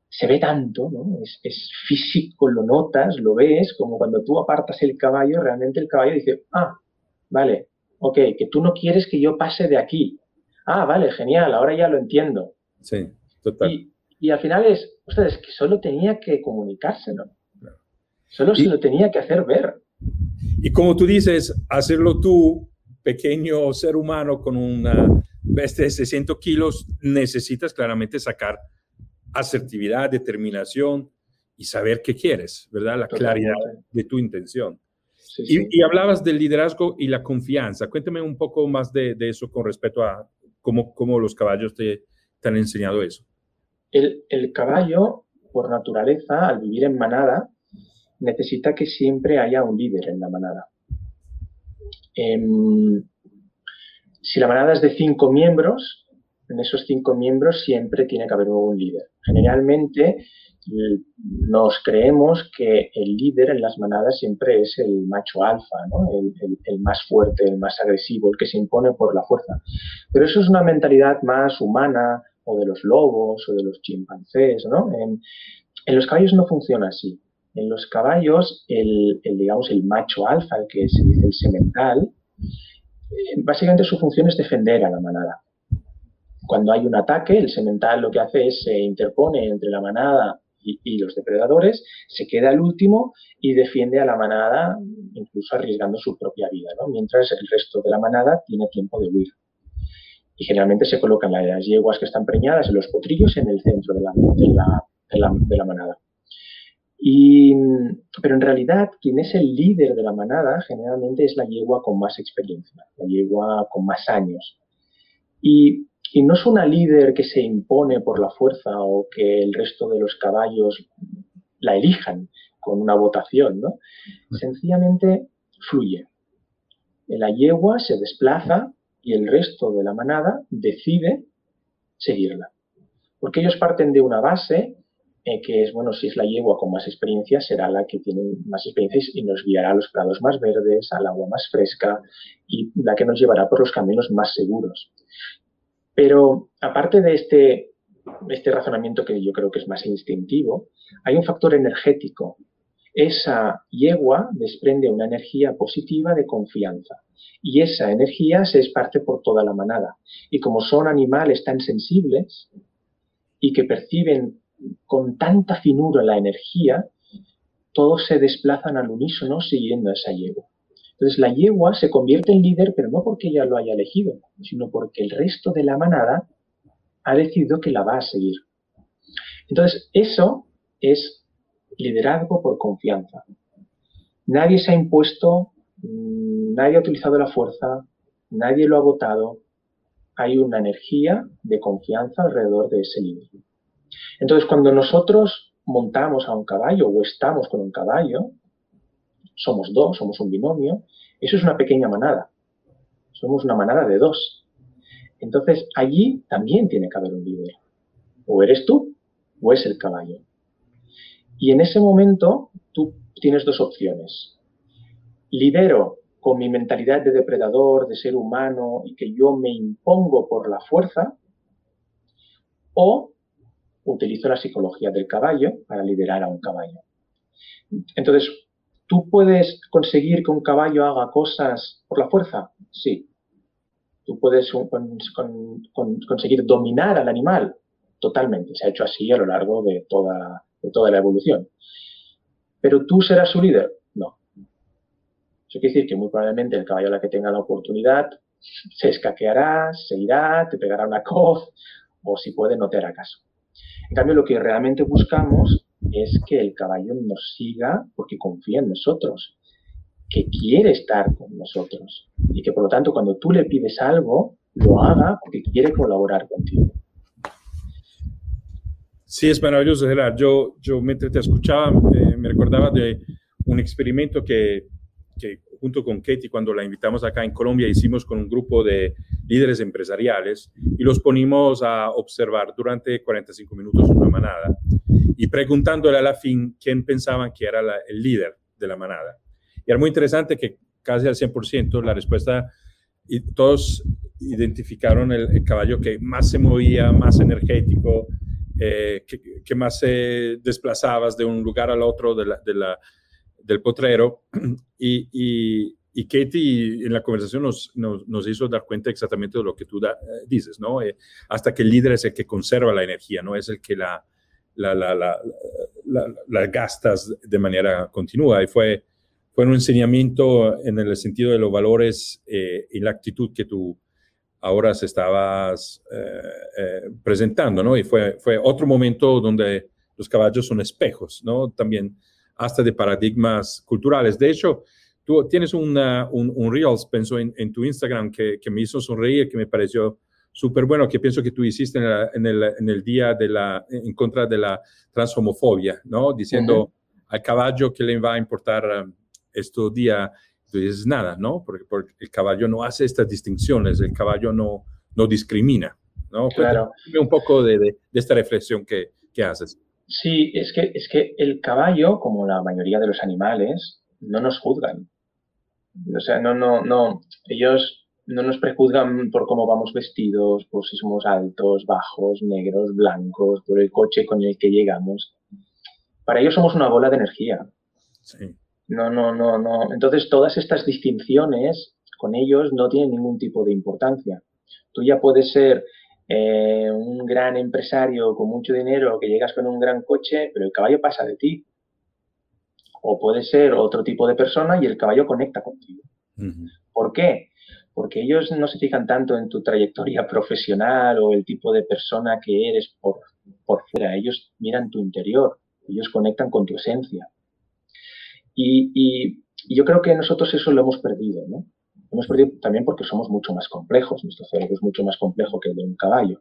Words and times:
se 0.09 0.27
ve 0.27 0.39
tanto, 0.39 0.89
¿no? 0.91 1.19
Es, 1.23 1.39
es, 1.43 1.71
físico, 1.87 2.49
lo 2.49 2.63
notas, 2.63 3.17
lo 3.19 3.35
ves, 3.35 3.75
como 3.77 3.97
cuando 3.97 4.23
tú 4.23 4.39
apartas 4.39 4.81
el 4.81 4.97
caballo, 4.97 5.41
realmente 5.41 5.79
el 5.79 5.87
caballo 5.87 6.13
dice, 6.13 6.43
ah, 6.51 6.73
vale, 7.29 7.67
ok, 7.99 8.15
que 8.37 8.47
tú 8.51 8.61
no 8.61 8.73
quieres 8.73 9.07
que 9.09 9.21
yo 9.21 9.37
pase 9.37 9.67
de 9.67 9.77
aquí. 9.77 10.19
Ah, 10.65 10.85
vale, 10.85 11.11
genial, 11.11 11.53
ahora 11.53 11.75
ya 11.77 11.87
lo 11.87 11.97
entiendo. 11.97 12.53
Sí, 12.81 13.07
total. 13.41 13.87
Y, 14.19 14.29
al 14.31 14.39
final 14.39 14.65
es, 14.65 14.97
ustedes, 15.05 15.37
que 15.37 15.51
solo 15.51 15.79
tenía 15.79 16.19
que 16.19 16.41
comunicárselo. 16.41 17.25
Solo 18.27 18.53
se 18.53 18.65
lo 18.65 18.79
tenía 18.79 19.09
que 19.09 19.19
hacer 19.19 19.43
ver. 19.43 19.81
Y 20.61 20.71
como 20.71 20.95
tú 20.95 21.07
dices, 21.07 21.55
hacerlo 21.69 22.19
tú, 22.19 22.69
pequeño 23.01 23.73
ser 23.73 23.95
humano 23.95 24.39
con 24.41 24.55
una 24.55 25.07
bestia 25.41 25.85
de 25.85 25.89
600 25.89 26.37
kilos, 26.37 26.85
necesitas 27.01 27.73
claramente 27.73 28.19
sacar 28.19 28.59
asertividad, 29.33 30.09
determinación 30.09 31.09
y 31.55 31.65
saber 31.65 32.01
qué 32.01 32.15
quieres, 32.15 32.69
¿verdad? 32.71 32.99
La 32.99 33.07
claridad 33.07 33.53
de 33.91 34.03
tu 34.03 34.17
intención. 34.17 34.79
Y, 35.37 35.81
hablabas 35.81 36.23
del 36.23 36.37
liderazgo 36.37 36.95
y 36.97 37.07
la 37.07 37.21
confianza. 37.21 37.87
Cuéntame 37.87 38.21
un 38.21 38.37
poco 38.37 38.67
más 38.67 38.91
de, 38.91 39.15
eso 39.19 39.49
con 39.49 39.65
respecto 39.65 40.03
a 40.03 40.27
cómo, 40.61 40.93
cómo 40.93 41.19
los 41.19 41.35
caballos 41.35 41.75
te, 41.75 42.03
han 42.43 42.57
enseñado 42.57 43.03
eso. 43.03 43.23
El, 43.91 44.23
el, 44.29 44.51
caballo, 44.53 45.25
por 45.51 45.69
naturaleza, 45.69 46.47
al 46.47 46.59
vivir 46.59 46.85
en 46.85 46.97
manada, 46.97 47.49
necesita 48.19 48.75
que 48.75 48.85
siempre 48.85 49.39
haya 49.39 49.63
un 49.63 49.77
líder 49.77 50.09
en 50.09 50.19
la 50.19 50.29
manada. 50.29 50.67
Em, 52.15 53.03
si 54.21 54.39
la 54.39 54.47
manada 54.47 54.73
es 54.73 54.81
de 54.81 54.95
cinco 54.95 55.31
miembros, 55.31 56.05
en 56.49 56.59
esos 56.59 56.85
cinco 56.85 57.15
miembros 57.15 57.63
siempre 57.63 58.05
tiene 58.05 58.27
que 58.27 58.33
haber 58.33 58.49
un 58.49 58.77
líder. 58.77 59.03
Generalmente 59.23 60.17
nos 61.47 61.81
creemos 61.83 62.49
que 62.55 62.91
el 62.93 63.15
líder 63.15 63.51
en 63.51 63.61
las 63.61 63.77
manadas 63.77 64.19
siempre 64.19 64.61
es 64.61 64.77
el 64.77 65.07
macho 65.07 65.43
alfa, 65.43 65.77
el, 66.65 66.79
más 66.81 67.01
fuerte, 67.07 67.45
el 67.45 67.57
más 67.57 67.79
agresivo, 67.81 68.29
el 68.29 68.37
que 68.37 68.45
se 68.45 68.57
impone 68.57 68.91
por 68.93 69.15
la 69.15 69.23
fuerza. 69.23 69.61
Pero 70.11 70.25
eso 70.25 70.41
es 70.41 70.49
una 70.49 70.63
mentalidad 70.63 71.21
más 71.23 71.59
humana 71.61 72.21
o 72.43 72.59
de 72.59 72.65
los 72.65 72.83
lobos 72.83 73.47
o 73.49 73.53
de 73.53 73.63
los 73.63 73.81
chimpancés. 73.81 74.65
En, 75.85 75.95
los 75.95 76.07
caballos 76.07 76.33
no 76.33 76.45
funciona 76.45 76.89
así. 76.89 77.19
En 77.55 77.69
los 77.69 77.87
caballos, 77.87 78.65
el, 78.67 79.21
digamos, 79.23 79.71
el 79.71 79.83
macho 79.83 80.27
alfa, 80.27 80.57
el 80.57 80.65
que 80.69 80.87
se 80.87 81.03
dice 81.03 81.25
el 81.25 81.33
semental, 81.33 82.09
eh, 82.39 83.41
básicamente 83.43 83.83
su 83.83 83.97
función 83.97 84.27
es 84.27 84.37
defender 84.37 84.85
a 84.85 84.89
la 84.91 84.99
manada. 84.99 85.41
Cuando 86.49 86.71
hay 86.71 86.83
un 86.83 86.95
ataque, 86.95 87.37
el 87.37 87.47
semental 87.47 88.01
lo 88.01 88.09
que 88.09 88.19
hace 88.19 88.47
es 88.47 88.63
se 88.63 88.75
interpone 88.75 89.45
entre 89.45 89.69
la 89.69 89.81
manada 89.81 90.39
y, 90.59 90.97
los 90.97 91.13
depredadores, 91.13 91.85
se 92.07 92.25
queda 92.25 92.49
el 92.49 92.59
último 92.59 93.13
y 93.39 93.53
defiende 93.53 93.99
a 93.99 94.05
la 94.05 94.15
manada, 94.15 94.75
incluso 95.13 95.55
arriesgando 95.55 95.99
su 95.99 96.17
propia 96.17 96.49
vida, 96.51 96.71
mientras 96.91 97.31
el 97.33 97.47
resto 97.51 97.83
de 97.83 97.91
la 97.91 97.99
manada 97.99 98.41
tiene 98.47 98.65
tiempo 98.71 98.99
de 98.99 99.09
huir. 99.09 99.27
Y 100.37 100.45
generalmente 100.45 100.85
se 100.85 100.99
colocan 100.99 101.31
las 101.33 101.63
yeguas 101.63 101.99
que 101.99 102.05
están 102.05 102.25
preñadas 102.25 102.67
en 102.67 102.73
los 102.73 102.87
potrillos 102.87 103.37
en 103.37 103.47
el 103.47 103.61
centro 103.61 103.93
de 103.93 104.01
la, 104.01 104.11
de 104.15 105.55
la, 105.55 105.65
manada. 105.65 105.99
Y, 106.97 107.53
pero 108.23 108.33
en 108.33 108.41
realidad, 108.41 108.89
quien 108.99 109.19
es 109.19 109.35
el 109.35 109.53
líder 109.53 109.93
de 109.93 110.01
la 110.01 110.13
manada 110.13 110.59
generalmente 110.67 111.25
es 111.25 111.37
la 111.37 111.45
yegua 111.45 111.83
con 111.83 111.99
más 111.99 112.17
experiencia, 112.17 112.83
la 112.97 113.05
yegua 113.05 113.67
con 113.69 113.85
más 113.85 114.09
años. 114.09 114.57
Y 115.41 115.88
y 116.13 116.23
no 116.23 116.33
es 116.33 116.45
una 116.45 116.65
líder 116.65 117.13
que 117.13 117.23
se 117.23 117.41
impone 117.41 118.01
por 118.01 118.19
la 118.19 118.29
fuerza 118.29 118.71
o 118.79 119.07
que 119.13 119.43
el 119.43 119.53
resto 119.53 119.89
de 119.89 119.99
los 119.99 120.15
caballos 120.15 120.87
la 121.59 121.75
elijan 121.75 122.29
con 122.59 122.81
una 122.81 122.95
votación, 122.95 123.61
¿no? 123.61 123.75
Sencillamente 124.31 125.27
fluye. 125.69 126.07
La 127.07 127.31
yegua 127.31 127.79
se 127.79 127.97
desplaza 127.97 128.73
y 129.01 129.13
el 129.13 129.27
resto 129.27 129.71
de 129.71 129.83
la 129.83 129.93
manada 129.93 130.41
decide 130.49 131.25
seguirla. 131.97 132.51
Porque 133.19 133.41
ellos 133.41 133.57
parten 133.57 133.91
de 133.91 134.01
una 134.01 134.21
base 134.21 134.75
eh, 135.25 135.41
que 135.41 135.63
es, 135.63 135.73
bueno, 135.73 135.91
si 135.91 136.07
es 136.07 136.15
la 136.15 136.23
yegua 136.23 136.57
con 136.57 136.71
más 136.71 136.87
experiencia, 136.87 137.41
será 137.41 137.69
la 137.69 137.85
que 137.85 137.99
tiene 137.99 138.21
más 138.45 138.65
experiencia 138.65 139.01
y 139.13 139.23
nos 139.23 139.43
guiará 139.43 139.71
a 139.71 139.75
los 139.75 139.89
prados 139.91 140.21
más 140.21 140.39
verdes, 140.39 140.89
al 140.91 141.07
agua 141.07 141.27
más 141.29 141.47
fresca 141.51 142.01
y 142.47 142.71
la 142.81 142.95
que 142.95 143.05
nos 143.05 143.19
llevará 143.19 143.49
por 143.49 143.59
los 143.59 143.71
caminos 143.71 144.09
más 144.11 144.33
seguros. 144.33 144.91
Pero 145.99 146.51
aparte 146.61 147.01
de 147.01 147.13
este, 147.13 147.71
este 148.29 148.51
razonamiento 148.51 149.03
que 149.03 149.21
yo 149.21 149.33
creo 149.33 149.51
que 149.51 149.59
es 149.59 149.67
más 149.67 149.85
instintivo, 149.85 150.69
hay 151.03 151.17
un 151.17 151.25
factor 151.25 151.53
energético. 151.53 152.37
Esa 152.93 153.65
yegua 153.69 154.29
desprende 154.31 154.89
una 154.89 155.07
energía 155.07 155.57
positiva 155.57 156.13
de 156.13 156.25
confianza 156.25 156.95
y 157.41 157.59
esa 157.59 157.91
energía 157.91 158.45
se 158.45 158.59
esparce 158.59 159.01
por 159.01 159.21
toda 159.23 159.43
la 159.43 159.53
manada. 159.53 159.97
Y 160.29 160.39
como 160.39 160.61
son 160.61 160.87
animales 160.87 161.43
tan 161.43 161.59
sensibles 161.59 162.49
y 163.41 163.51
que 163.51 163.65
perciben 163.65 164.39
con 164.85 165.17
tanta 165.17 165.59
finura 165.59 166.01
la 166.01 166.17
energía, 166.17 166.85
todos 167.73 168.05
se 168.07 168.19
desplazan 168.19 168.77
al 168.77 168.89
unísono 168.89 169.41
siguiendo 169.41 169.89
a 169.89 169.93
esa 169.95 170.13
yegua. 170.13 170.45
Entonces 170.99 171.17
la 171.19 171.33
yegua 171.33 171.73
se 171.73 171.89
convierte 171.89 172.33
en 172.33 172.41
líder, 172.41 172.73
pero 172.75 172.89
no 172.89 173.03
porque 173.03 173.29
ella 173.29 173.45
lo 173.45 173.55
haya 173.55 173.73
elegido, 173.73 174.15
sino 174.41 174.69
porque 174.69 175.03
el 175.03 175.11
resto 175.11 175.51
de 175.51 175.63
la 175.63 175.77
manada 175.77 176.27
ha 177.05 177.15
decidido 177.15 177.61
que 177.61 177.71
la 177.71 177.83
va 177.83 177.97
a 177.97 178.01
seguir. 178.01 178.35
Entonces 179.47 179.89
eso 179.93 180.45
es 180.81 181.25
liderazgo 181.77 182.41
por 182.41 182.57
confianza. 182.57 183.23
Nadie 184.25 184.59
se 184.59 184.71
ha 184.71 184.75
impuesto, 184.75 185.53
mm, 185.77 186.53
nadie 186.55 186.75
ha 186.75 186.81
utilizado 186.81 187.17
la 187.17 187.31
fuerza, 187.31 187.85
nadie 188.29 188.67
lo 188.67 188.75
ha 188.75 188.81
votado. 188.81 189.37
Hay 190.17 190.37
una 190.37 190.59
energía 190.59 191.25
de 191.43 191.61
confianza 191.61 192.23
alrededor 192.23 192.69
de 192.69 192.81
ese 192.81 193.01
líder. 193.01 193.29
Entonces, 194.19 194.47
cuando 194.49 194.73
nosotros 194.73 195.53
montamos 195.65 196.27
a 196.27 196.35
un 196.35 196.43
caballo 196.43 196.89
o 196.89 197.01
estamos 197.03 197.47
con 197.47 197.61
un 197.61 197.71
caballo, 197.71 198.31
somos 199.39 199.73
dos, 199.73 199.97
somos 199.97 200.19
un 200.19 200.29
binomio, 200.29 200.83
eso 201.21 201.37
es 201.37 201.43
una 201.43 201.55
pequeña 201.55 201.87
manada. 201.87 202.29
Somos 203.13 203.45
una 203.45 203.55
manada 203.55 203.87
de 203.87 203.97
dos. 203.97 204.45
Entonces, 205.19 205.65
allí 205.75 206.25
también 206.29 206.67
tiene 206.67 206.89
que 206.89 206.97
haber 206.97 207.13
un 207.13 207.23
líder. 207.23 207.55
O 208.25 208.43
eres 208.43 208.65
tú 208.65 208.95
o 209.41 209.53
es 209.53 209.65
el 209.65 209.77
caballo. 209.77 210.19
Y 211.37 211.51
en 211.51 211.61
ese 211.61 211.79
momento 211.79 212.51
tú 212.73 212.93
tienes 213.15 213.45
dos 213.45 213.61
opciones. 213.61 214.37
Lidero 215.31 215.99
con 216.19 216.37
mi 216.37 216.49
mentalidad 216.49 217.01
de 217.01 217.11
depredador, 217.11 217.87
de 217.87 217.95
ser 217.95 218.15
humano 218.15 218.81
y 218.83 218.95
que 218.95 219.13
yo 219.13 219.37
me 219.37 219.51
impongo 219.51 220.27
por 220.27 220.49
la 220.49 220.59
fuerza, 220.59 221.17
o 222.73 223.13
utilizo 223.85 224.27
la 224.27 224.35
psicología 224.35 224.91
del 224.91 225.07
caballo 225.07 225.53
para 225.65 225.81
liderar 225.81 226.23
a 226.23 226.27
un 226.27 226.39
caballo. 226.39 226.79
Entonces, 227.95 228.29
¿Tú 228.89 229.07
puedes 229.07 229.61
conseguir 229.69 230.23
que 230.23 230.31
un 230.31 230.41
caballo 230.41 230.83
haga 230.83 231.11
cosas 231.11 231.83
por 231.87 231.99
la 231.99 232.09
fuerza? 232.09 232.51
Sí. 232.71 233.07
¿Tú 234.03 234.19
puedes 234.19 234.51
conseguir 236.07 236.43
dominar 236.43 236.97
al 236.97 237.07
animal? 237.07 237.55
Totalmente. 237.99 238.55
Se 238.55 238.65
ha 238.65 238.69
hecho 238.71 238.83
así 238.83 239.11
a 239.11 239.17
lo 239.17 239.27
largo 239.27 239.61
de 239.61 239.85
toda, 239.87 240.43
de 240.63 240.71
toda 240.71 240.89
la 240.89 240.97
evolución. 240.97 241.47
¿Pero 242.59 242.87
tú 242.87 242.99
serás 243.01 243.29
su 243.29 243.39
líder? 243.39 243.71
No. 243.93 244.17
Eso 244.35 245.59
quiere 245.59 245.67
decir 245.75 245.85
que 245.87 245.95
muy 245.95 246.09
probablemente 246.09 246.57
el 246.57 246.65
caballo 246.65 246.87
a 246.87 246.91
la 246.91 247.01
que 247.01 247.09
tenga 247.09 247.29
la 247.29 247.39
oportunidad 247.39 248.09
se 248.39 248.89
escaqueará, 248.89 249.71
se 249.73 249.97
irá, 249.97 250.47
te 250.49 250.57
pegará 250.57 250.87
una 250.87 251.03
coz 251.03 251.47
o 252.03 252.17
si 252.17 252.31
puede 252.31 252.57
no 252.57 252.69
te 252.69 252.77
hará 252.77 252.91
caso. 252.91 253.19
En 253.91 253.95
cambio, 253.95 254.15
lo 254.15 254.25
que 254.25 254.39
realmente 254.39 254.81
buscamos 254.81 255.63
es 255.91 256.21
que 256.27 256.39
el 256.39 256.53
caballo 256.53 256.93
nos 256.93 257.35
siga 257.35 257.85
porque 257.95 258.17
confía 258.17 258.59
en 258.59 258.69
nosotros, 258.69 259.37
que 260.09 260.25
quiere 260.25 260.71
estar 260.71 261.15
con 261.15 261.37
nosotros 261.37 262.09
y 262.33 262.41
que 262.41 262.51
por 262.51 262.63
lo 262.63 262.69
tanto 262.69 262.91
cuando 262.91 263.17
tú 263.17 263.31
le 263.31 263.45
pides 263.45 263.79
algo, 263.79 264.37
lo 264.55 264.81
haga 264.83 265.19
porque 265.23 265.43
quiere 265.43 265.71
colaborar 265.71 266.27
contigo. 266.27 266.71
Sí, 269.05 269.29
es 269.29 269.41
maravilloso, 269.41 269.87
Gerard. 269.87 270.15
Yo, 270.17 270.55
yo 270.61 270.81
mientras 270.81 271.11
te 271.11 271.19
escuchaba, 271.19 271.69
eh, 271.95 272.15
me 272.17 272.29
recordaba 272.29 272.69
de 272.69 272.99
un 273.45 273.59
experimento 273.59 274.23
que, 274.23 274.67
que 275.19 275.39
junto 275.59 275.83
con 275.83 275.99
Katie, 276.01 276.29
cuando 276.29 276.53
la 276.53 276.63
invitamos 276.63 277.03
acá 277.03 277.23
en 277.23 277.31
Colombia, 277.31 277.67
hicimos 277.67 278.05
con 278.05 278.19
un 278.19 278.29
grupo 278.29 278.63
de 278.63 278.93
líderes 279.27 279.59
empresariales 279.59 280.51
y 280.77 280.83
los 280.83 280.99
ponimos 280.99 281.61
a 281.63 281.91
observar 281.91 282.53
durante 282.55 283.03
45 283.03 283.55
minutos 283.55 283.89
una 283.89 284.09
manada 284.09 284.57
y 285.17 285.27
preguntándole 285.27 285.97
a 285.97 286.01
la 286.01 286.13
fin 286.13 286.55
quién 286.61 286.85
pensaban 286.85 287.31
que 287.33 287.45
era 287.45 287.61
el 287.87 288.01
líder 288.01 288.35
de 288.57 288.67
la 288.67 288.75
manada. 288.75 289.17
Y 289.65 289.71
era 289.71 289.77
muy 289.77 289.89
interesante 289.89 290.37
que 290.37 290.57
casi 290.81 291.07
al 291.07 291.15
100% 291.15 291.83
la 291.83 291.93
respuesta, 291.93 292.51
y 293.07 293.21
todos 293.33 293.83
identificaron 294.19 295.11
el, 295.11 295.43
caballo 295.43 295.79
que 295.79 295.97
más 295.99 296.29
se 296.29 296.39
movía, 296.39 296.91
más 296.91 297.19
energético, 297.19 298.07
eh, 298.59 299.05
que, 299.43 299.55
más 299.55 299.79
se 299.79 300.37
desplazaba 300.41 301.09
de 301.17 301.25
un 301.25 301.41
lugar 301.41 301.71
al 301.71 301.81
otro 301.81 302.13
de 302.13 302.25
la, 302.25 302.79
del 303.43 303.61
potrero. 303.61 304.23
Y, 304.81 305.09
y, 305.11 305.77
y, 305.93 306.07
Katie 306.07 306.85
en 306.85 306.93
la 306.93 307.03
conversación 307.03 307.43
nos, 307.43 307.69
nos, 307.75 308.27
hizo 308.29 308.47
dar 308.47 308.63
cuenta 308.65 308.89
exactamente 308.89 309.37
de 309.37 309.43
lo 309.43 309.53
que 309.53 309.65
tú 309.65 309.77
eh, 309.85 309.89
dices, 310.25 310.57
¿no? 310.57 310.81
Eh, 310.81 310.95
hasta 311.27 311.53
que 311.53 311.63
el 311.63 311.69
líder 311.69 311.91
es 311.91 312.05
el 312.05 312.13
que 312.13 312.25
conserva 312.25 312.73
la 312.73 312.85
energía, 312.85 313.21
no 313.21 313.35
es 313.35 313.49
el 313.49 313.59
que 313.59 313.75
la, 313.75 314.05
la, 314.59 314.75
la, 314.75 315.17
la, 316.27 316.47
gastas 316.47 317.13
de 317.21 317.39
manera 317.39 317.89
continua. 317.91 318.43
Y 318.43 318.47
fue, 318.47 318.83
fue 319.31 319.45
un 319.45 319.53
enseñamiento 319.53 320.59
en 320.65 320.77
el 320.79 320.95
sentido 320.97 321.31
de 321.31 321.39
los 321.39 321.51
valores 321.51 322.21
eh, 322.25 322.67
y 322.69 322.79
la 322.79 322.91
actitud 322.91 323.31
que 323.33 323.45
tú 323.45 323.77
ahora 324.41 324.73
se 324.73 324.85
estabas 324.85 325.81
eh, 325.91 326.21
eh, 326.57 326.81
presentando, 327.03 327.63
¿no? 327.63 327.75
Y 327.77 327.83
fue, 327.83 328.17
fue 328.19 328.37
otro 328.37 328.67
momento 328.67 329.19
donde 329.19 329.69
los 329.97 330.07
caballos 330.07 330.47
son 330.47 330.61
espejos, 330.61 331.21
¿no? 331.23 331.49
También 331.51 331.97
hasta 332.35 332.63
de 332.63 332.73
paradigmas 332.73 333.61
culturales. 333.65 334.17
De 334.17 334.29
hecho, 334.29 334.63
tú 335.03 335.27
tienes 335.27 335.53
un, 335.53 335.77
un 336.11 336.53
Reels, 336.53 336.85
pienso 336.85 337.19
en, 337.19 337.33
en, 337.37 337.51
tu 337.51 337.65
Instagram, 337.65 338.11
que, 338.11 338.39
que 338.41 338.49
me 338.49 338.61
hizo 338.61 338.79
sonreír, 338.79 339.27
que 339.27 339.37
me 339.37 339.47
pareció 339.47 339.99
súper 340.39 340.63
bueno 340.63 340.87
que 340.87 341.01
pienso 341.01 341.21
que 341.21 341.31
tú 341.31 341.43
hiciste 341.43 341.79
en, 341.79 342.25
el, 342.25 342.43
en, 342.57 342.69
el, 342.69 342.81
día 342.81 343.13
de 343.13 343.27
la, 343.27 343.65
en 343.69 343.93
contra 343.93 344.25
de 344.25 344.37
la 344.37 344.61
transhomofobia, 344.93 345.81
¿no? 345.83 346.13
Diciendo 346.13 346.71
al 347.09 347.21
caballo 347.21 347.73
que 347.73 347.83
le 347.83 347.99
va 347.99 348.13
a 348.13 348.17
importar 348.17 348.85
um, 348.85 348.93
estos 349.33 349.73
días, 349.73 350.09
dices 350.53 350.87
nada, 350.87 351.17
¿no? 351.19 351.43
Porque, 351.45 351.65
porque, 351.69 351.93
el 351.99 352.09
caballo 352.09 352.47
no 352.47 352.63
hace 352.63 352.85
estas 352.85 353.09
distinciones, 353.09 353.81
el 353.81 353.91
caballo 353.91 354.31
no, 354.31 354.63
no 354.95 355.07
discrimina. 355.07 355.77
¿no? 356.09 356.29
Claro. 356.29 356.71
un 356.97 357.09
poco 357.09 357.43
de, 357.43 357.59
de, 357.59 357.77
esta 357.91 358.15
reflexión 358.15 358.65
que, 358.65 358.93
que, 359.13 359.23
haces. 359.23 359.59
Sí, 359.87 360.31
es 360.33 360.53
que, 360.53 360.71
es 360.73 360.87
que 360.89 361.15
el 361.17 361.41
caballo, 361.41 361.99
como 361.99 362.25
la 362.25 362.41
mayoría 362.41 362.79
de 362.79 362.87
los 362.87 363.03
animales, 363.03 363.83
no 363.99 364.21
nos 364.21 364.39
juzgan. 364.39 364.89
O 365.95 365.99
sea, 365.99 366.19
no, 366.21 366.33
no, 366.33 366.63
no, 366.63 367.01
ellos 367.25 367.78
no 368.09 368.23
nos 368.23 368.39
prejuzgan 368.39 369.11
por 369.11 369.27
cómo 369.27 369.45
vamos 369.45 369.71
vestidos, 369.71 370.45
por 370.49 370.65
si 370.65 370.75
somos 370.77 371.05
altos, 371.05 371.63
bajos, 371.67 372.21
negros, 372.23 372.75
blancos, 372.75 373.43
por 373.45 373.61
el 373.61 373.71
coche 373.71 374.05
con 374.05 374.23
el 374.23 374.35
que 374.39 374.49
llegamos. 374.49 375.15
Para 376.05 376.19
ellos 376.19 376.33
somos 376.33 376.55
una 376.55 376.69
bola 376.69 376.89
de 376.89 376.95
energía. 376.95 377.47
Sí. 378.01 378.35
No, 378.67 378.89
no, 378.89 379.13
no, 379.13 379.37
no. 379.37 379.71
Entonces 379.71 380.09
todas 380.09 380.37
estas 380.37 380.65
distinciones 380.65 381.75
con 381.99 382.15
ellos 382.15 382.51
no 382.51 382.67
tienen 382.67 382.91
ningún 382.91 383.19
tipo 383.19 383.45
de 383.45 383.51
importancia. 383.51 384.23
Tú 384.71 384.81
ya 384.83 384.99
puedes 384.99 385.31
ser 385.31 385.63
eh, 386.07 386.71
un 386.71 387.05
gran 387.05 387.37
empresario 387.37 388.15
con 388.15 388.27
mucho 388.27 388.53
dinero 388.53 388.99
que 388.99 389.07
llegas 389.07 389.33
con 389.33 389.45
un 389.45 389.59
gran 389.59 389.83
coche, 389.83 390.31
pero 390.33 390.47
el 390.47 390.51
caballo 390.51 390.81
pasa 390.81 391.05
de 391.05 391.15
ti. 391.15 391.45
O 392.81 392.97
puede 392.97 393.21
ser 393.21 393.53
otro 393.53 393.83
tipo 393.83 394.07
de 394.07 394.15
persona 394.15 394.59
y 394.59 394.65
el 394.65 394.77
caballo 394.77 395.05
conecta 395.05 395.43
contigo. 395.43 395.83
¿Por 396.73 396.91
qué? 396.91 397.28
Porque 397.79 398.01
ellos 398.01 398.29
no 398.37 398.45
se 398.45 398.59
fijan 398.59 398.85
tanto 398.85 399.17
en 399.17 399.29
tu 399.29 399.41
trayectoria 399.41 400.05
profesional 400.05 400.99
o 400.99 401.13
el 401.13 401.23
tipo 401.23 401.53
de 401.53 401.63
persona 401.63 402.19
que 402.21 402.49
eres 402.49 402.75
por, 402.81 402.99
fuera. 403.71 403.95
Ellos 403.95 404.33
miran 404.37 404.69
tu 404.69 404.79
interior, 404.79 405.39
ellos 405.65 405.87
conectan 405.87 406.29
con 406.29 406.45
tu 406.45 406.57
esencia. 406.57 407.07
Y, 408.35 408.71
y, 408.75 409.23
yo 409.55 409.63
creo 409.63 409.81
que 409.81 409.95
nosotros 409.95 410.33
eso 410.33 410.51
lo 410.51 410.59
hemos 410.59 410.79
perdido, 410.79 411.21
¿no? 411.29 411.45
hemos 411.89 412.05
perdido 412.05 412.31
también 412.41 412.65
porque 412.65 412.83
somos 412.83 413.09
mucho 413.09 413.33
más 413.33 413.47
complejos, 413.47 414.03
nuestro 414.03 414.25
cerebro 414.25 414.55
es 414.55 414.61
mucho 414.61 414.83
más 414.83 414.97
complejo 414.97 415.39
que 415.39 415.51
el 415.51 415.55
de 415.55 415.63
un 415.63 415.77
caballo. 415.77 416.19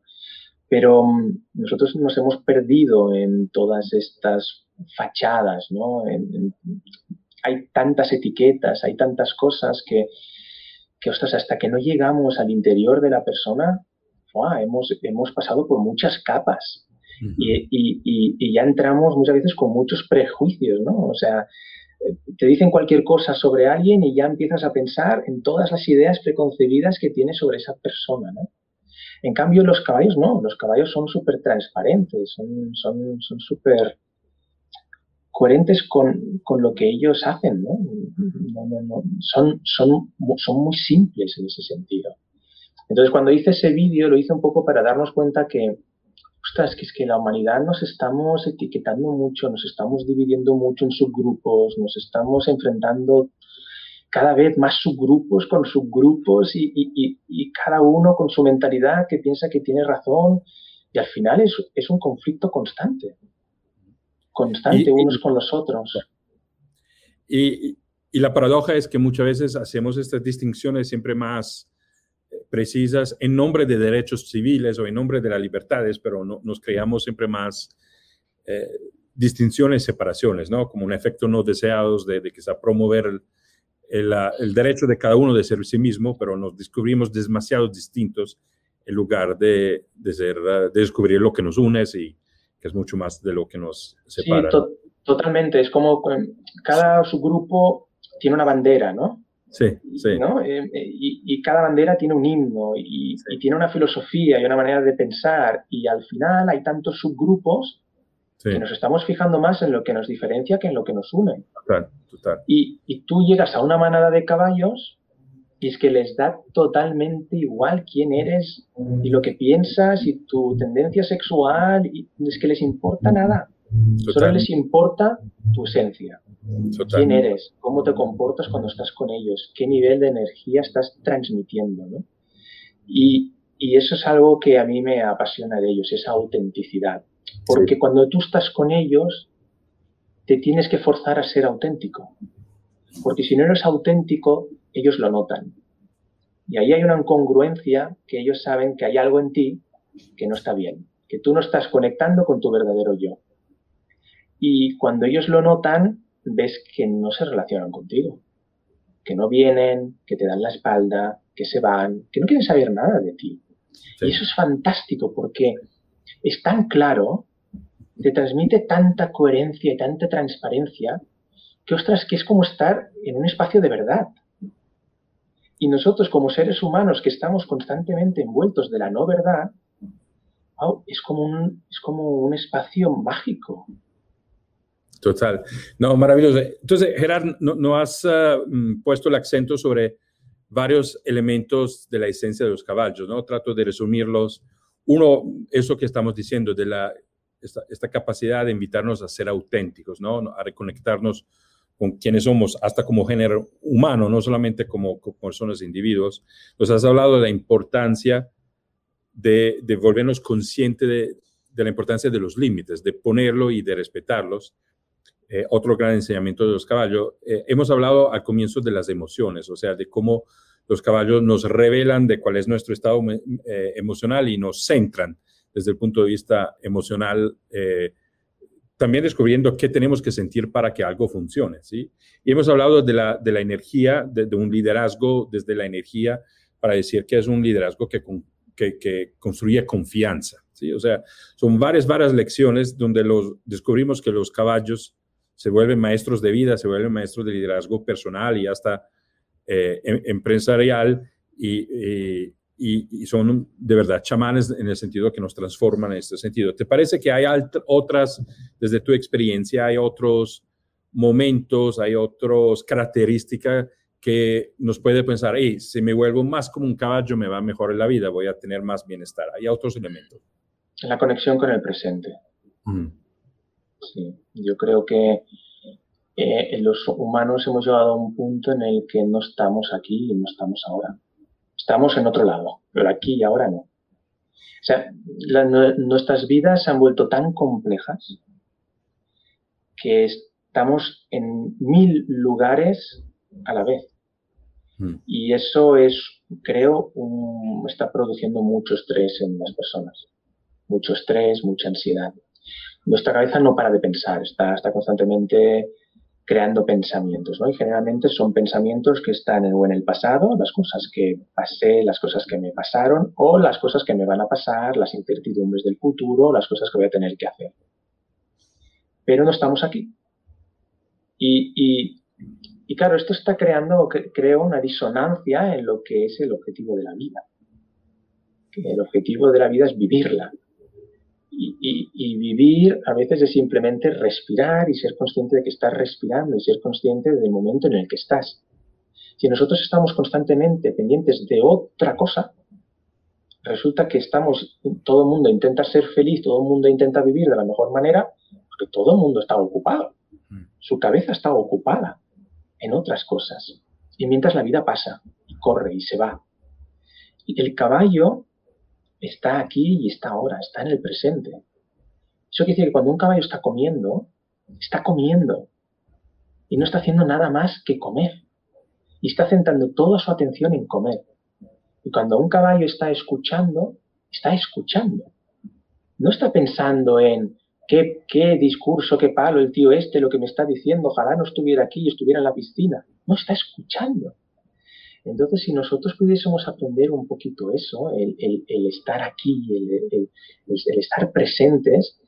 Pero 0.69 1.07
mm, 1.07 1.39
nosotros 1.55 1.97
nos 1.97 2.17
hemos 2.19 2.37
perdido 2.45 3.13
en 3.17 3.49
todas 3.49 3.93
estas 3.93 4.65
fachadas, 4.97 5.67
¿no? 5.71 6.05
hay 7.43 7.67
tantas 7.73 8.13
etiquetas, 8.13 8.85
hay 8.85 8.97
tantas 8.97 9.35
cosas 9.35 9.83
que, 9.85 10.07
que, 11.01 11.11
ostras, 11.11 11.35
hasta 11.35 11.59
que 11.59 11.69
no 11.69 11.79
llegamos 11.79 12.39
al 12.39 12.51
interior 12.51 13.01
de 13.01 13.11
la 13.11 13.25
persona, 13.25 13.81
hemos, 14.61 14.97
hemos 15.03 15.33
pasado 15.33 15.67
por 15.67 15.81
muchas 15.81 16.23
capas. 16.23 16.87
y, 17.21 17.67
y, 17.71 18.37
y, 18.39 18.55
ya 18.55 18.63
entramos 18.63 19.17
muchas 19.17 19.35
veces 19.35 19.55
con 19.57 19.73
muchos 19.73 20.07
prejuicios, 20.09 20.81
¿no? 20.81 21.09
O 21.09 21.15
sea, 21.15 21.47
te 22.37 22.47
dicen 22.47 22.71
cualquier 22.71 23.03
cosa 23.03 23.35
sobre 23.35 23.67
alguien 23.67 24.05
y 24.05 24.15
ya 24.15 24.27
empiezas 24.27 24.63
a 24.63 24.73
pensar 24.73 25.25
en 25.27 25.43
todas 25.43 25.73
las 25.73 25.89
ideas 25.89 26.21
preconcebidas 26.23 26.99
que 27.01 27.11
tienes 27.11 27.39
sobre 27.39 27.57
esa 27.57 27.75
persona, 27.83 28.31
¿no? 28.33 28.51
En 29.23 29.35
cambio, 29.35 29.65
los 29.65 29.81
caballos 29.81 30.17
no, 30.17 30.41
los 30.41 30.57
caballos 30.57 30.93
son 30.93 31.09
súper 31.09 31.43
transparentes, 31.43 32.35
son 32.37 33.41
súper 33.41 33.99
coherentes 35.39 35.87
con, 35.89 36.21
lo 36.59 36.75
que 36.75 36.91
ellos 36.91 37.23
hacen, 37.25 37.63
¿no? 37.63 37.79
Son, 39.21 39.61
son, 39.63 40.13
son 40.37 40.65
muy 40.65 40.75
simples 40.75 41.37
en 41.39 41.47
ese 41.47 41.63
sentido. 41.63 42.11
Entonces, 42.89 43.13
cuando 43.13 43.31
hice 43.31 43.51
ese 43.51 43.73
vídeo, 43.73 44.09
lo 44.09 44.19
hice 44.19 44.33
un 44.33 44.41
poco 44.41 44.65
para 44.65 44.83
darnos 44.83 45.13
cuenta 45.13 45.47
que, 45.49 45.79
ostras, 46.43 46.75
que 46.75 46.83
es 46.83 46.93
que 46.93 47.07
la 47.07 47.19
humanidad 47.19 47.65
nos 47.65 47.81
estamos 47.85 48.49
etiquetando 48.49 49.13
mucho, 49.13 49.49
nos 49.49 49.65
estamos 49.65 50.05
dividiendo 50.09 50.57
mucho 50.57 50.87
en 50.87 50.91
subgrupos, 50.91 51.79
nos 51.79 51.97
estamos 51.97 52.49
enfrentando 52.49 53.29
cada 54.11 54.35
vez 54.35 54.59
más 54.59 54.75
subgrupos 54.83 55.47
con 55.47 55.65
subgrupos 55.65 56.51
y, 56.57 57.53
cada 57.65 57.81
uno 57.81 58.17
con 58.17 58.29
su 58.29 58.43
mentalidad 58.43 59.07
que 59.09 59.19
piensa 59.19 59.49
que 59.49 59.61
tiene 59.61 59.85
razón 59.85 60.41
y 60.93 60.99
al 60.99 61.07
final 61.07 61.43
es, 61.43 61.55
es 61.77 61.91
un 61.91 62.01
conflicto 62.01 62.51
constante, 62.51 63.19
constante 64.39 64.89
unos 64.89 65.19
con 65.19 65.35
los 65.35 65.53
otros. 65.53 65.99
Y, 67.27 67.77
y 68.13 68.21
la 68.21 68.33
paradoja 68.33 68.77
es 68.77 68.87
que 68.87 68.99
muchas 68.99 69.27
veces 69.27 69.57
hacemos 69.57 69.99
estas 69.99 70.23
distinciones 70.23 70.89
siempre 70.89 71.17
más 71.17 71.69
precisas 72.49 73.17
en 73.19 73.35
nombre 73.35 73.67
de 73.67 73.79
derechos 73.79 74.31
civiles 74.31 74.79
o 74.79 74.87
en 74.87 74.95
nombre 74.95 75.21
de 75.21 75.29
las 75.29 75.41
libertades, 75.41 75.99
pero 75.99 76.25
no, 76.25 76.41
nos 76.45 76.61
creamos 76.61 77.03
siempre 77.03 77.27
más 77.27 77.69
eh, 78.47 78.69
distinciones, 79.13 79.83
separaciones, 79.83 80.51
¿no? 80.51 80.69
Como 80.69 80.87
un 80.87 80.93
efecto 80.93 81.27
no 81.27 81.43
deseado 81.43 82.03
de, 82.05 82.21
de 82.21 82.31
quizá 82.31 82.61
promover 82.61 83.07
el, 83.07 83.23
el, 83.91 84.15
el, 84.39 84.55
derecho 84.55 84.87
de 84.87 84.97
cada 84.97 85.17
uno 85.17 85.35
de 85.35 85.43
ser 85.43 85.65
sí 85.65 85.79
mismo, 85.79 86.17
pero 86.17 86.37
nos 86.37 86.57
descubrimos 86.57 87.13
demasiado 87.13 87.67
distintos 87.67 88.39
en 88.87 88.95
lugar 88.95 89.37
de, 89.37 89.87
de, 89.97 90.13
ser, 90.15 90.37
de 90.41 90.81
descubrir 90.81 91.21
lo 91.21 91.33
que 91.33 91.43
nos 91.43 91.59
une 91.59 91.83
y 91.95 92.17
que 92.61 92.69
es 92.69 92.75
mucho 92.75 92.97
más 92.97 93.23
de 93.23 93.33
lo 93.33 93.47
que 93.47 93.59
nos 93.59 93.97
separa. 94.07 94.51
Sí, 94.51 94.59
totalmente. 95.03 95.61
Es 95.61 95.71
como 95.71 96.03
cada 96.65 97.05
subgrupo 97.05 97.89
tiene 98.21 98.35
una 98.35 98.45
bandera, 98.45 98.93
¿no? 98.93 99.25
Sí, 99.51 99.79
sí. 99.97 100.11
Eh, 100.11 100.71
eh, 100.73 100.91
y, 100.93 101.41
cada 101.41 101.63
bandera 101.63 101.97
tiene 101.97 102.15
un 102.15 102.25
himno 102.25 102.73
y, 102.77 103.17
tiene 103.41 103.57
una 103.57 103.71
filosofía 103.71 104.39
y 104.39 104.45
una 104.45 104.57
manera 104.57 104.83
de 104.83 104.93
pensar 104.93 105.65
y 105.71 105.87
al 105.87 106.05
final 106.05 106.49
hay 106.51 106.63
tantos 106.63 106.99
subgrupos 106.99 107.83
que 108.43 108.59
nos 108.59 108.71
estamos 108.71 109.05
fijando 109.05 109.41
más 109.41 109.63
en 109.63 109.73
lo 109.73 109.83
que 109.83 109.93
nos 109.93 110.07
diferencia 110.07 110.59
que 110.59 110.69
en 110.69 110.75
lo 110.75 110.85
que 110.85 110.93
nos 110.93 111.13
une. 111.13 111.45
Total, 111.55 111.89
total. 112.11 112.39
Y, 112.47 112.81
y 112.87 113.01
tú 113.01 113.25
llegas 113.27 113.55
a 113.55 113.63
una 113.63 113.79
manada 113.79 114.11
de 114.11 114.25
caballos 114.25 114.98
y 115.61 115.69
es 115.69 115.79
que 115.79 115.91
les 115.91 116.17
da 116.17 116.39
totalmente 116.53 117.37
igual 117.37 117.85
quién 117.85 118.13
eres 118.13 118.67
y 119.03 119.11
lo 119.11 119.21
que 119.21 119.33
piensas 119.33 120.07
y 120.07 120.25
tu 120.27 120.57
tendencia 120.57 121.03
sexual 121.03 121.87
y 121.87 122.09
es 122.27 122.39
que 122.41 122.49
les 122.49 122.63
importa 122.63 123.11
nada. 123.11 123.49
Solo 124.15 124.33
les 124.33 124.49
importa 124.51 125.19
tu 125.53 125.65
esencia. 125.65 126.21
¿Quién 126.89 127.11
eres? 127.11 127.53
¿Cómo 127.61 127.83
te 127.83 127.93
comportas 127.93 128.49
cuando 128.49 128.69
estás 128.69 128.93
con 128.93 129.11
ellos? 129.11 129.53
¿Qué 129.55 129.67
nivel 129.67 130.01
de 130.01 130.09
energía 130.09 130.63
estás 130.63 130.97
transmitiendo? 131.03 131.85
Y, 132.87 133.35
eso 133.61 133.97
es 133.97 134.07
algo 134.07 134.39
que 134.39 134.57
a 134.59 134.65
mí 134.65 134.81
me 134.83 135.03
apasiona 135.03 135.61
de 135.61 135.71
ellos, 135.71 135.93
esa 135.93 136.13
autenticidad. 136.13 137.03
Porque 137.45 137.77
cuando 137.77 138.09
tú 138.09 138.19
estás 138.21 138.51
con 138.51 138.71
ellos, 138.71 139.29
te 140.27 140.37
tienes 140.37 140.69
que 140.69 140.79
forzar 140.79 141.19
a 141.19 141.25
ser 141.25 141.45
auténtico. 141.45 142.15
Porque 143.03 143.25
si 143.25 143.37
no 143.37 143.45
eres 143.45 143.65
auténtico, 143.65 144.47
ellos 144.73 144.99
lo 144.99 145.11
notan. 145.11 145.55
Y 146.49 146.59
ahí 146.59 146.73
hay 146.73 146.83
una 146.83 146.99
incongruencia 146.99 147.97
que 148.07 148.21
ellos 148.21 148.43
saben 148.43 148.77
que 148.77 148.85
hay 148.85 148.97
algo 148.97 149.21
en 149.21 149.33
ti 149.33 149.63
que 150.17 150.27
no 150.27 150.35
está 150.35 150.55
bien, 150.55 150.87
que 151.09 151.19
tú 151.19 151.35
no 151.35 151.41
estás 151.41 151.69
conectando 151.69 152.25
con 152.25 152.41
tu 152.41 152.51
verdadero 152.51 152.95
yo. 152.99 153.19
Y 154.39 154.77
cuando 154.77 155.07
ellos 155.07 155.29
lo 155.29 155.43
notan, 155.43 156.05
ves 156.25 156.65
que 156.75 156.87
no 156.87 157.11
se 157.11 157.25
relacionan 157.25 157.71
contigo, 157.71 158.21
que 159.05 159.17
no 159.17 159.29
vienen, 159.29 159.99
que 160.07 160.17
te 160.17 160.27
dan 160.27 160.41
la 160.41 160.51
espalda, 160.51 161.21
que 161.35 161.45
se 161.45 161.61
van, 161.61 162.05
que 162.13 162.21
no 162.21 162.27
quieren 162.27 162.45
saber 162.45 162.73
nada 162.73 163.01
de 163.01 163.13
ti. 163.13 163.43
Y 164.01 164.11
eso 164.11 164.25
es 164.25 164.35
fantástico 164.35 165.13
porque 165.15 165.55
es 166.23 166.43
tan 166.43 166.69
claro, 166.69 167.27
te 168.01 168.13
transmite 168.13 168.61
tanta 168.61 169.13
coherencia 169.13 169.73
y 169.73 169.77
tanta 169.77 170.09
transparencia, 170.09 171.01
que 171.65 171.75
ostras, 171.75 172.07
que 172.09 172.17
es 172.17 172.25
como 172.25 172.45
estar 172.45 172.89
en 173.05 173.17
un 173.17 173.27
espacio 173.27 173.61
de 173.61 173.69
verdad. 173.69 174.09
Y 175.59 175.69
nosotros 175.69 176.09
como 176.09 176.31
seres 176.31 176.63
humanos 176.63 177.01
que 177.03 177.09
estamos 177.09 177.47
constantemente 177.47 178.23
envueltos 178.23 178.71
de 178.71 178.79
la 178.79 178.91
no 178.91 179.07
verdad, 179.07 179.51
es, 180.87 181.01
como 181.03 181.23
un, 181.23 181.63
es 181.71 181.81
como 181.81 182.11
un 182.21 182.35
espacio 182.35 182.91
mágico, 182.91 183.67
Total. 185.01 185.43
No, 185.79 185.97
maravilloso. 185.97 186.39
Entonces, 186.39 186.95
Gerard, 186.99 187.37
no, 187.41 187.77
has 187.77 188.05
ah, 188.05 188.39
mm, 188.47 188.83
puesto 188.83 189.09
el 189.09 189.15
acento 189.15 189.57
sobre 189.57 189.97
varios 190.49 191.01
elementos 191.05 191.89
de 191.91 191.99
la 191.99 192.07
esencia 192.09 192.45
de 192.45 192.53
los 192.53 192.65
caballos, 192.65 193.09
¿no? 193.09 193.25
Trato 193.25 193.55
de 193.55 193.65
resumirlos. 193.65 194.43
Uno, 194.87 195.23
eso 195.51 195.77
que 195.77 195.85
estamos 195.85 196.15
diciendo, 196.15 196.55
de 196.55 196.67
la, 196.67 196.93
esta, 197.41 197.89
capacidad 197.89 198.45
de 198.45 198.53
invitarnos 198.53 199.03
a 199.03 199.09
ser 199.09 199.29
auténticos, 199.29 200.01
¿no? 200.01 200.19
A 200.37 200.43
reconectarnos 200.43 201.27
con 201.79 201.93
quienes 201.93 202.25
somos, 202.25 202.59
hasta 202.61 202.85
como 202.85 203.07
género 203.07 203.49
humano, 203.63 204.09
no 204.09 204.21
solamente 204.21 204.67
como, 204.67 205.01
personas 205.01 205.63
e 205.63 205.65
individuos. 205.65 206.25
Nos 206.59 206.71
has 206.71 206.85
hablado 206.85 207.17
de 207.17 207.23
la 207.23 207.29
importancia 207.29 208.29
de, 209.13 209.61
de 209.63 209.77
volvernos 209.77 210.21
conscientes 210.21 210.89
de, 210.89 211.17
de 211.51 211.65
la 211.65 211.71
importancia 211.71 212.11
de 212.11 212.21
los 212.21 212.37
límites, 212.37 212.83
de 212.83 212.93
ponerlo 212.93 213.51
y 213.51 213.63
de 213.63 213.77
respetarlos 213.77 214.55
eh, 215.31 215.45
otro 215.51 215.77
gran 215.77 215.93
enseñamiento 215.93 216.47
de 216.47 216.53
los 216.53 216.65
caballos. 216.65 217.15
Eh, 217.27 217.45
hemos 217.49 217.71
hablado 217.71 218.13
al 218.13 218.23
comienzo 218.23 218.63
de 218.63 218.71
las 218.71 218.89
emociones, 218.89 219.51
o 219.51 219.57
sea, 219.57 219.75
de 219.75 219.87
cómo 219.87 220.25
los 220.67 220.81
caballos 220.81 221.23
nos 221.23 221.45
revelan 221.45 222.07
de 222.07 222.19
cuál 222.19 222.39
es 222.39 222.49
nuestro 222.49 222.73
estado 222.73 223.03
eh, 223.11 223.73
emocional 223.77 224.29
y 224.31 224.39
nos 224.39 224.65
centran 224.65 225.19
desde 225.53 225.73
el 225.73 225.77
punto 225.77 226.03
de 226.03 226.11
vista 226.11 226.57
emocional, 226.63 227.37
también 228.79 229.03
descubriendo 229.03 229.57
qué 229.57 229.69
tenemos 229.69 230.01
que 230.01 230.13
sentir 230.13 230.51
para 230.51 230.73
que 230.73 230.85
algo 230.85 231.09
funcione, 231.09 231.59
¿sí? 231.63 231.91
Y 232.25 232.33
hemos 232.33 232.49
hablado 232.49 232.81
de 232.81 232.93
la, 232.93 233.19
de 233.19 233.33
la 233.33 233.41
energía, 233.41 234.09
de, 234.09 234.25
un 234.37 234.51
liderazgo 234.51 235.29
desde 235.31 235.55
la 235.57 235.67
energía, 235.67 236.21
para 236.61 236.75
decir 236.75 237.05
que 237.05 237.19
es 237.19 237.27
un 237.27 237.43
liderazgo 237.43 237.89
que, 237.89 238.03
que, 238.57 239.15
construye 239.19 239.67
confianza. 239.67 240.45
¿sí? 240.53 240.73
O 240.73 240.81
sea, 240.81 241.03
son 241.37 241.59
varias, 241.59 241.87
varias 241.87 242.15
lecciones 242.15 242.79
donde 242.79 243.05
los, 243.05 243.35
descubrimos 243.45 244.01
que 244.01 244.11
los 244.11 244.31
caballos 244.31 244.97
se 245.35 245.51
vuelven 245.51 245.79
maestros 245.79 246.23
de 246.23 246.33
vida, 246.33 246.57
se 246.57 246.67
vuelven 246.67 246.93
maestros 246.93 247.27
de 247.27 247.33
liderazgo 247.33 247.85
personal 247.85 248.37
y 248.39 248.47
hasta 248.47 248.89
eh, 249.47 249.81
em, 249.85 250.03
empresarial 250.05 251.03
y, 251.37 252.35
son 253.07 253.49
de 253.57 253.75
verdad 253.75 254.03
chamanes 254.03 254.51
en 254.51 254.69
el 254.69 254.77
sentido 254.77 255.13
que 255.13 255.21
nos 255.21 255.35
transforman 255.35 255.93
en 255.93 255.99
este 255.99 256.17
sentido. 256.17 256.55
¿Te 256.55 256.67
parece 256.67 256.99
que 256.99 257.11
hay 257.11 257.25
otras, 257.67 258.23
desde 258.59 258.81
tu 258.81 258.93
experiencia, 258.93 259.67
hay 259.67 259.77
otros 259.77 260.45
momentos, 260.93 261.79
hay 261.79 261.95
otras 261.95 262.65
características 262.65 263.69
que 264.01 264.55
nos 264.59 264.79
puede 264.79 265.03
pensar, 265.05 265.35
hey, 265.37 265.59
si 265.61 265.83
me 265.83 265.93
vuelvo 265.93 266.23
más 266.23 266.51
como 266.51 266.67
un 266.67 266.77
caballo, 266.77 267.17
me 267.17 267.29
va 267.29 267.41
mejor 267.41 267.73
en 267.73 267.79
la 267.79 267.87
vida, 267.87 268.09
voy 268.09 268.27
a 268.27 268.39
tener 268.39 268.63
más 268.63 268.87
bienestar. 268.87 269.27
Hay 269.37 269.49
otros 269.49 269.77
elementos. 269.77 270.21
La 270.83 270.99
conexión 270.99 271.39
con 271.39 271.51
el 271.51 271.61
presente. 271.61 272.09
Sí, 273.81 274.15
yo 274.35 274.57
creo 274.57 274.85
que 274.85 275.23
eh, 276.17 276.61
los 276.63 276.87
humanos 276.89 277.47
hemos 277.47 277.65
llegado 277.65 277.93
a 277.93 277.97
un 277.97 278.15
punto 278.15 278.53
en 278.53 278.63
el 278.63 278.85
que 278.89 279.03
no 279.05 279.21
estamos 279.21 279.73
aquí 279.73 280.11
y 280.11 280.15
no 280.15 280.25
estamos 280.29 280.63
ahora. 280.69 280.99
Estamos 281.69 281.99
en 281.99 282.07
otro 282.07 282.25
lado, 282.25 282.63
pero 282.73 282.89
aquí 282.89 283.17
y 283.17 283.23
ahora 283.23 283.51
no. 283.51 283.59
O 283.59 283.69
sea, 284.63 284.91
nuestras 285.77 286.27
vidas 286.27 286.65
se 286.65 286.71
han 286.71 286.79
vuelto 286.79 287.11
tan 287.11 287.35
complejas 287.35 288.23
que 289.77 290.07
estamos 290.07 291.07
en 291.11 291.59
mil 291.61 292.07
lugares 292.09 293.05
a 293.45 293.53
la 293.53 293.65
vez. 293.65 293.85
Hmm. 294.79 294.95
Y 295.05 295.35
eso 295.35 295.77
es, 295.77 296.23
creo, 296.43 296.91
está 297.69 297.93
produciendo 297.93 298.41
mucho 298.41 298.75
estrés 298.75 299.21
en 299.21 299.39
las 299.39 299.53
personas. 299.55 300.07
Mucho 300.69 300.95
estrés, 300.95 301.45
mucha 301.45 301.69
ansiedad. 301.69 302.15
Nuestra 302.87 303.13
cabeza 303.13 303.41
no 303.41 303.55
para 303.55 303.71
de 303.71 303.81
pensar, 303.81 304.23
está, 304.23 304.55
está 304.55 304.73
constantemente 304.73 305.69
creando 306.29 306.67
pensamientos, 306.67 307.41
¿no? 307.41 307.49
Y 307.49 307.55
generalmente 307.55 308.11
son 308.11 308.35
pensamientos 308.35 309.01
que 309.03 309.13
están 309.13 309.47
en, 309.47 309.55
o 309.55 309.65
en 309.65 309.73
el 309.73 309.83
pasado, 309.83 310.37
las 310.39 310.53
cosas 310.53 310.87
que 310.93 311.15
pasé, 311.35 311.83
las 311.83 311.99
cosas 311.99 312.27
que 312.29 312.37
me 312.37 312.53
pasaron, 312.53 313.15
o 313.17 313.39
las 313.39 313.57
cosas 313.57 313.83
que 313.83 313.95
me 313.95 314.05
van 314.05 314.21
a 314.21 314.27
pasar, 314.27 314.77
las 314.77 314.93
incertidumbres 314.93 315.65
del 315.65 315.79
futuro, 315.79 316.31
las 316.31 316.47
cosas 316.47 316.69
que 316.71 316.77
voy 316.77 316.87
a 316.87 316.91
tener 316.91 317.17
que 317.17 317.29
hacer. 317.29 317.53
Pero 319.07 319.25
no 319.25 319.31
estamos 319.31 319.65
aquí. 319.65 319.95
Y, 321.17 321.97
y, 322.67 322.77
claro, 322.77 322.97
esto 322.97 323.15
está 323.15 323.35
creando, 323.35 323.89
creo, 323.89 324.45
una 324.45 324.61
disonancia 324.61 325.55
en 325.55 325.65
lo 325.65 325.83
que 325.83 326.05
es 326.05 326.21
el 326.21 326.33
objetivo 326.33 326.77
de 326.77 326.83
la 326.83 326.93
vida. 326.93 327.23
Que 328.53 328.71
el 328.71 328.83
objetivo 328.83 329.33
de 329.33 329.39
la 329.39 329.49
vida 329.49 329.65
es 329.65 329.79
vivirla, 329.79 330.31
y, 331.41 332.17
vivir 332.17 332.81
a 332.87 332.95
veces 332.95 333.23
es 333.23 333.33
simplemente 333.33 333.91
respirar 333.91 334.69
y 334.69 334.75
ser 334.75 334.97
consciente 334.99 335.37
de 335.37 335.43
que 335.43 335.51
estás 335.51 335.73
respirando 335.73 336.37
y 336.37 336.41
ser 336.41 336.61
consciente 336.61 337.15
del 337.15 337.31
momento 337.31 337.69
en 337.69 337.75
el 337.75 337.89
que 337.89 337.97
estás. 337.97 338.43
Si 339.17 339.29
nosotros 339.29 339.61
estamos 339.63 339.95
constantemente 339.95 340.73
pendientes 340.73 341.27
de 341.29 341.41
otra 341.43 341.97
cosa, 341.97 342.33
resulta 343.43 343.87
que 343.87 343.99
estamos, 343.99 344.59
todo 344.85 345.03
el 345.03 345.09
mundo 345.09 345.29
intenta 345.29 345.65
ser 345.65 345.85
feliz, 345.95 346.23
todo 346.23 346.43
el 346.43 346.49
mundo 346.49 346.69
intenta 346.69 347.03
vivir 347.03 347.29
de 347.29 347.37
la 347.37 347.45
mejor 347.45 347.73
manera, 347.73 348.09
porque 348.49 348.71
todo 348.73 348.93
el 348.95 348.99
mundo 348.99 349.21
está 349.21 349.37
ocupado. 349.37 349.95
Mm. 350.29 350.43
Su 350.59 350.79
cabeza 350.79 351.13
está 351.13 351.33
ocupada 351.33 352.01
en 352.59 352.73
otras 352.73 353.05
cosas. 353.05 353.63
Y 353.97 354.07
mientras 354.07 354.35
la 354.35 354.43
vida 354.43 354.65
pasa, 354.65 355.03
y 355.27 355.35
corre 355.37 355.75
y 355.75 355.81
se 355.81 355.97
va. 355.97 356.23
Y 357.27 357.41
el 357.41 357.55
caballo 357.55 358.28
está 359.01 359.41
aquí 359.41 359.79
y 359.81 359.89
está 359.89 360.11
ahora, 360.11 360.39
está 360.41 360.63
en 360.63 360.69
el 360.69 360.81
presente. 360.81 361.31
Eso 362.31 362.45
quiere 362.45 362.53
decir 362.53 362.65
que 362.67 362.73
cuando 362.73 362.91
un 362.91 362.99
caballo 362.99 363.21
está 363.21 363.41
comiendo, 363.41 364.09
está 364.61 364.83
comiendo 364.83 365.49
y 366.49 366.57
no 366.57 366.65
está 366.65 366.79
haciendo 366.79 367.05
nada 367.05 367.31
más 367.31 367.63
que 367.65 367.79
comer. 367.79 368.23
Y 369.01 369.11
está 369.11 369.29
centrando 369.29 369.71
toda 369.75 369.99
su 369.99 370.11
atención 370.11 370.55
en 370.55 370.67
comer. 370.67 371.03
Y 371.85 371.91
cuando 371.91 372.19
un 372.19 372.29
caballo 372.29 372.67
está 372.67 372.91
escuchando, 372.91 373.77
está 374.11 374.35
escuchando. 374.35 375.05
No 375.99 376.11
está 376.11 376.33
pensando 376.33 376.99
en 376.99 377.39
qué, 377.67 378.05
qué 378.09 378.37
discurso, 378.37 378.99
qué 378.99 379.11
palo 379.11 379.39
el 379.39 379.53
tío 379.53 379.73
este, 379.73 380.01
lo 380.01 380.09
que 380.09 380.19
me 380.19 380.27
está 380.27 380.45
diciendo, 380.45 380.89
ojalá 380.89 381.17
no 381.17 381.25
estuviera 381.25 381.65
aquí 381.65 381.81
y 381.81 381.89
estuviera 381.89 382.19
en 382.19 382.25
la 382.25 382.35
piscina. 382.35 382.85
No 383.07 383.15
está 383.15 383.35
escuchando. 383.35 384.15
Entonces, 385.11 385.43
si 385.43 385.53
nosotros 385.53 385.95
pudiésemos 385.99 386.47
aprender 386.47 386.91
un 386.91 387.07
poquito 387.07 387.53
eso, 387.53 387.91
el, 387.97 388.17
estar 388.69 389.03
aquí, 389.03 389.43
el, 389.51 390.09
estar 390.79 391.13
presentes, 391.13 391.99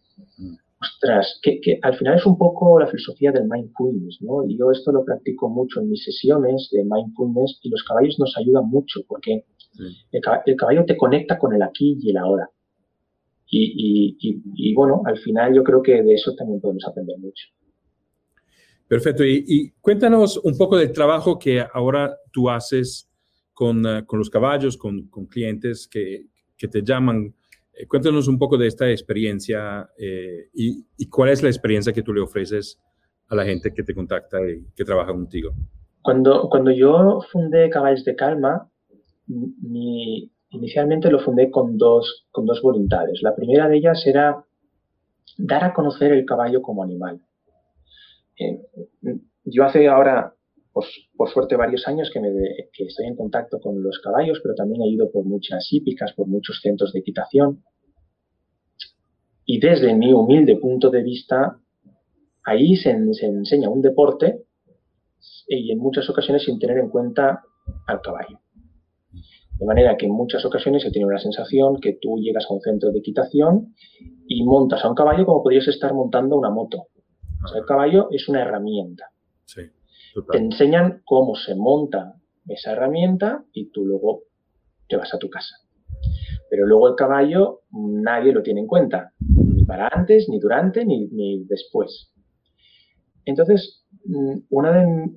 ostras, 0.80 1.38
que, 1.42 1.78
al 1.82 1.96
final 1.96 2.16
es 2.16 2.26
un 2.26 2.38
poco 2.38 2.78
la 2.78 2.86
filosofía 2.86 3.32
del 3.32 3.48
mindfulness, 3.48 4.18
¿no? 4.22 4.44
Y 4.46 4.59
yo 4.59 4.70
esto 4.70 4.92
lo 4.92 5.05
practico 5.05 5.48
mucho 5.48 5.80
en 5.80 5.90
mis 5.90 6.03
sesiones 6.05 6.68
de 6.72 6.84
mindfulness 6.84 7.59
y 7.62 7.70
los 7.70 7.82
caballos 7.84 8.18
nos 8.18 8.36
ayudan 8.36 8.68
mucho 8.68 9.01
porque 9.07 9.44
el, 10.12 10.57
caballo 10.57 10.84
te 10.84 10.96
conecta 10.96 11.38
con 11.38 11.55
el 11.55 11.62
aquí 11.62 11.98
y 12.01 12.11
el 12.11 12.16
ahora. 12.16 12.48
y 13.51 14.74
bueno, 14.74 15.03
al 15.07 15.18
final 15.18 15.55
yo 15.55 15.64
creo 15.64 15.82
que 15.82 16.03
de 16.03 16.14
eso 16.14 16.34
también 16.34 16.61
podemos 16.61 16.84
aprender 16.86 17.18
mucho. 17.18 17.46
Perfecto. 18.91 19.24
Y, 19.24 19.72
cuéntanos 19.80 20.36
un 20.38 20.59
poco 20.59 20.76
del 20.76 20.91
trabajo 20.91 21.38
que 21.38 21.64
ahora 21.72 22.12
tú 22.32 22.51
haces 22.51 23.09
con, 23.55 23.86
eh, 23.86 24.05
con 24.05 24.18
los 24.18 24.28
caballos, 24.28 24.76
con, 24.76 25.07
con 25.07 25.26
clientes 25.26 25.86
que, 25.86 26.26
que, 26.57 26.66
te 26.66 26.82
llaman. 26.82 27.32
Eh, 27.72 27.86
cuéntanos 27.86 28.26
un 28.26 28.36
poco 28.36 28.59
de 28.59 28.66
esta 28.66 28.91
experiencia 28.91 29.88
eh, 29.97 30.49
y, 30.55 30.84
y, 30.99 31.09
cuál 31.09 31.28
es 31.28 31.41
la 31.41 31.51
experiencia 31.51 31.93
que 31.93 32.03
tú 32.03 32.12
le 32.12 32.20
ofreces 32.20 32.80
a 33.28 33.36
la 33.36 33.45
gente 33.45 33.72
que 33.72 33.84
te 33.84 33.95
contacta 33.95 34.38
y 34.41 34.64
que 34.74 34.84
trabaja 34.84 35.12
contigo. 35.12 35.53
Cuando, 36.03 36.49
cuando 36.49 36.72
yo 36.72 37.20
fundé 37.30 37.70
Caballos 37.70 38.05
de 38.05 38.16
Calma, 38.16 38.68
inicialmente 40.51 41.12
lo 41.12 41.20
fundé 41.20 41.49
con 41.49 41.78
dos, 41.78 42.26
con 42.32 42.45
dos 42.45 42.61
voluntades. 42.61 43.22
La 43.22 43.36
primera 43.36 43.68
de 43.68 43.76
ellas 43.76 44.05
era 44.05 44.45
dar 45.38 45.62
a 45.62 45.74
conocer 45.74 46.11
el 46.11 46.26
caballo 46.26 46.61
como 46.61 46.82
animal 46.82 47.20
yo 49.45 49.64
hace 49.64 49.88
ahora, 49.88 50.34
por 51.16 51.30
suerte, 51.30 51.57
varios 51.57 51.86
años 51.88 52.11
que, 52.12 52.20
estoy 52.84 53.07
en 53.07 53.16
contacto 53.16 53.61
con 53.61 53.82
los 53.82 53.99
caballos, 54.01 54.41
pero 54.43 54.55
también 54.55 54.82
he 54.82 54.88
ido 54.88 55.11
por 55.11 55.24
muchas 55.24 55.66
hípicas, 55.72 56.12
por 56.14 56.26
muchos 56.26 56.61
centros 56.62 56.93
de 56.93 57.01
equitación. 57.01 57.62
Y 59.45 59.59
desde 59.59 59.95
mi 59.95 60.12
humilde 60.12 60.57
punto 60.57 60.91
de 60.91 61.03
vista, 61.03 61.59
ahí 62.45 62.76
se, 62.76 62.91
enseña 62.91 63.68
un 63.68 63.82
deporte 63.82 64.45
y 65.49 65.72
en 65.72 65.78
muchas 65.78 66.09
ocasiones 66.09 66.45
sin 66.45 66.59
tener 66.59 66.78
en 66.78 66.88
cuenta 66.88 67.43
al 67.86 68.01
caballo. 68.01 68.41
De 69.59 69.66
manera 69.66 69.97
que 69.97 70.07
en 70.07 70.12
muchas 70.12 70.45
ocasiones 70.47 70.82
se 70.82 70.91
tiene 70.91 71.07
una 71.07 71.18
sensación 71.18 71.80
que 71.80 71.99
tú 72.01 72.16
llegas 72.18 72.47
a 72.49 72.55
un 72.55 72.61
centro 72.61 72.91
de 72.93 73.01
equitación 73.01 73.74
y 74.26 74.43
montas 74.45 74.82
a 74.84 74.88
un 74.88 74.95
caballo 74.95 75.26
como 75.26 75.43
podrías 75.43 75.68
estar 75.68 75.93
montando 75.93 76.38
una 76.38 76.49
moto 76.49 76.86
el 77.55 77.64
caballo 77.66 78.09
es 78.11 78.28
una 78.28 78.43
herramienta. 78.43 79.11
Te 80.30 80.38
enseñan 80.38 81.03
cómo 81.05 81.34
se 81.34 81.55
monta 81.55 82.14
esa 82.49 82.72
herramienta 82.72 83.45
y 83.53 83.70
tú 83.70 83.84
luego 83.84 84.22
te 84.88 84.97
vas 84.97 85.12
a 85.14 85.18
tu 85.18 85.30
casa. 85.30 85.57
Pero 86.49 86.66
luego 86.66 86.88
el 86.88 86.95
caballo 86.97 87.61
nadie 87.70 88.32
lo 88.32 88.43
tiene 88.43 88.61
en 88.61 88.66
cuenta, 88.66 89.12
ni 89.20 89.64
para 89.64 89.88
antes, 89.88 90.28
ni 90.28 90.41
durante, 90.41 90.84
ni, 90.84 91.07
ni 91.09 91.45
después. 91.45 92.12
Entonces, 93.24 93.84
mm, 94.05 94.38
una 94.51 94.72
de, 94.72 95.11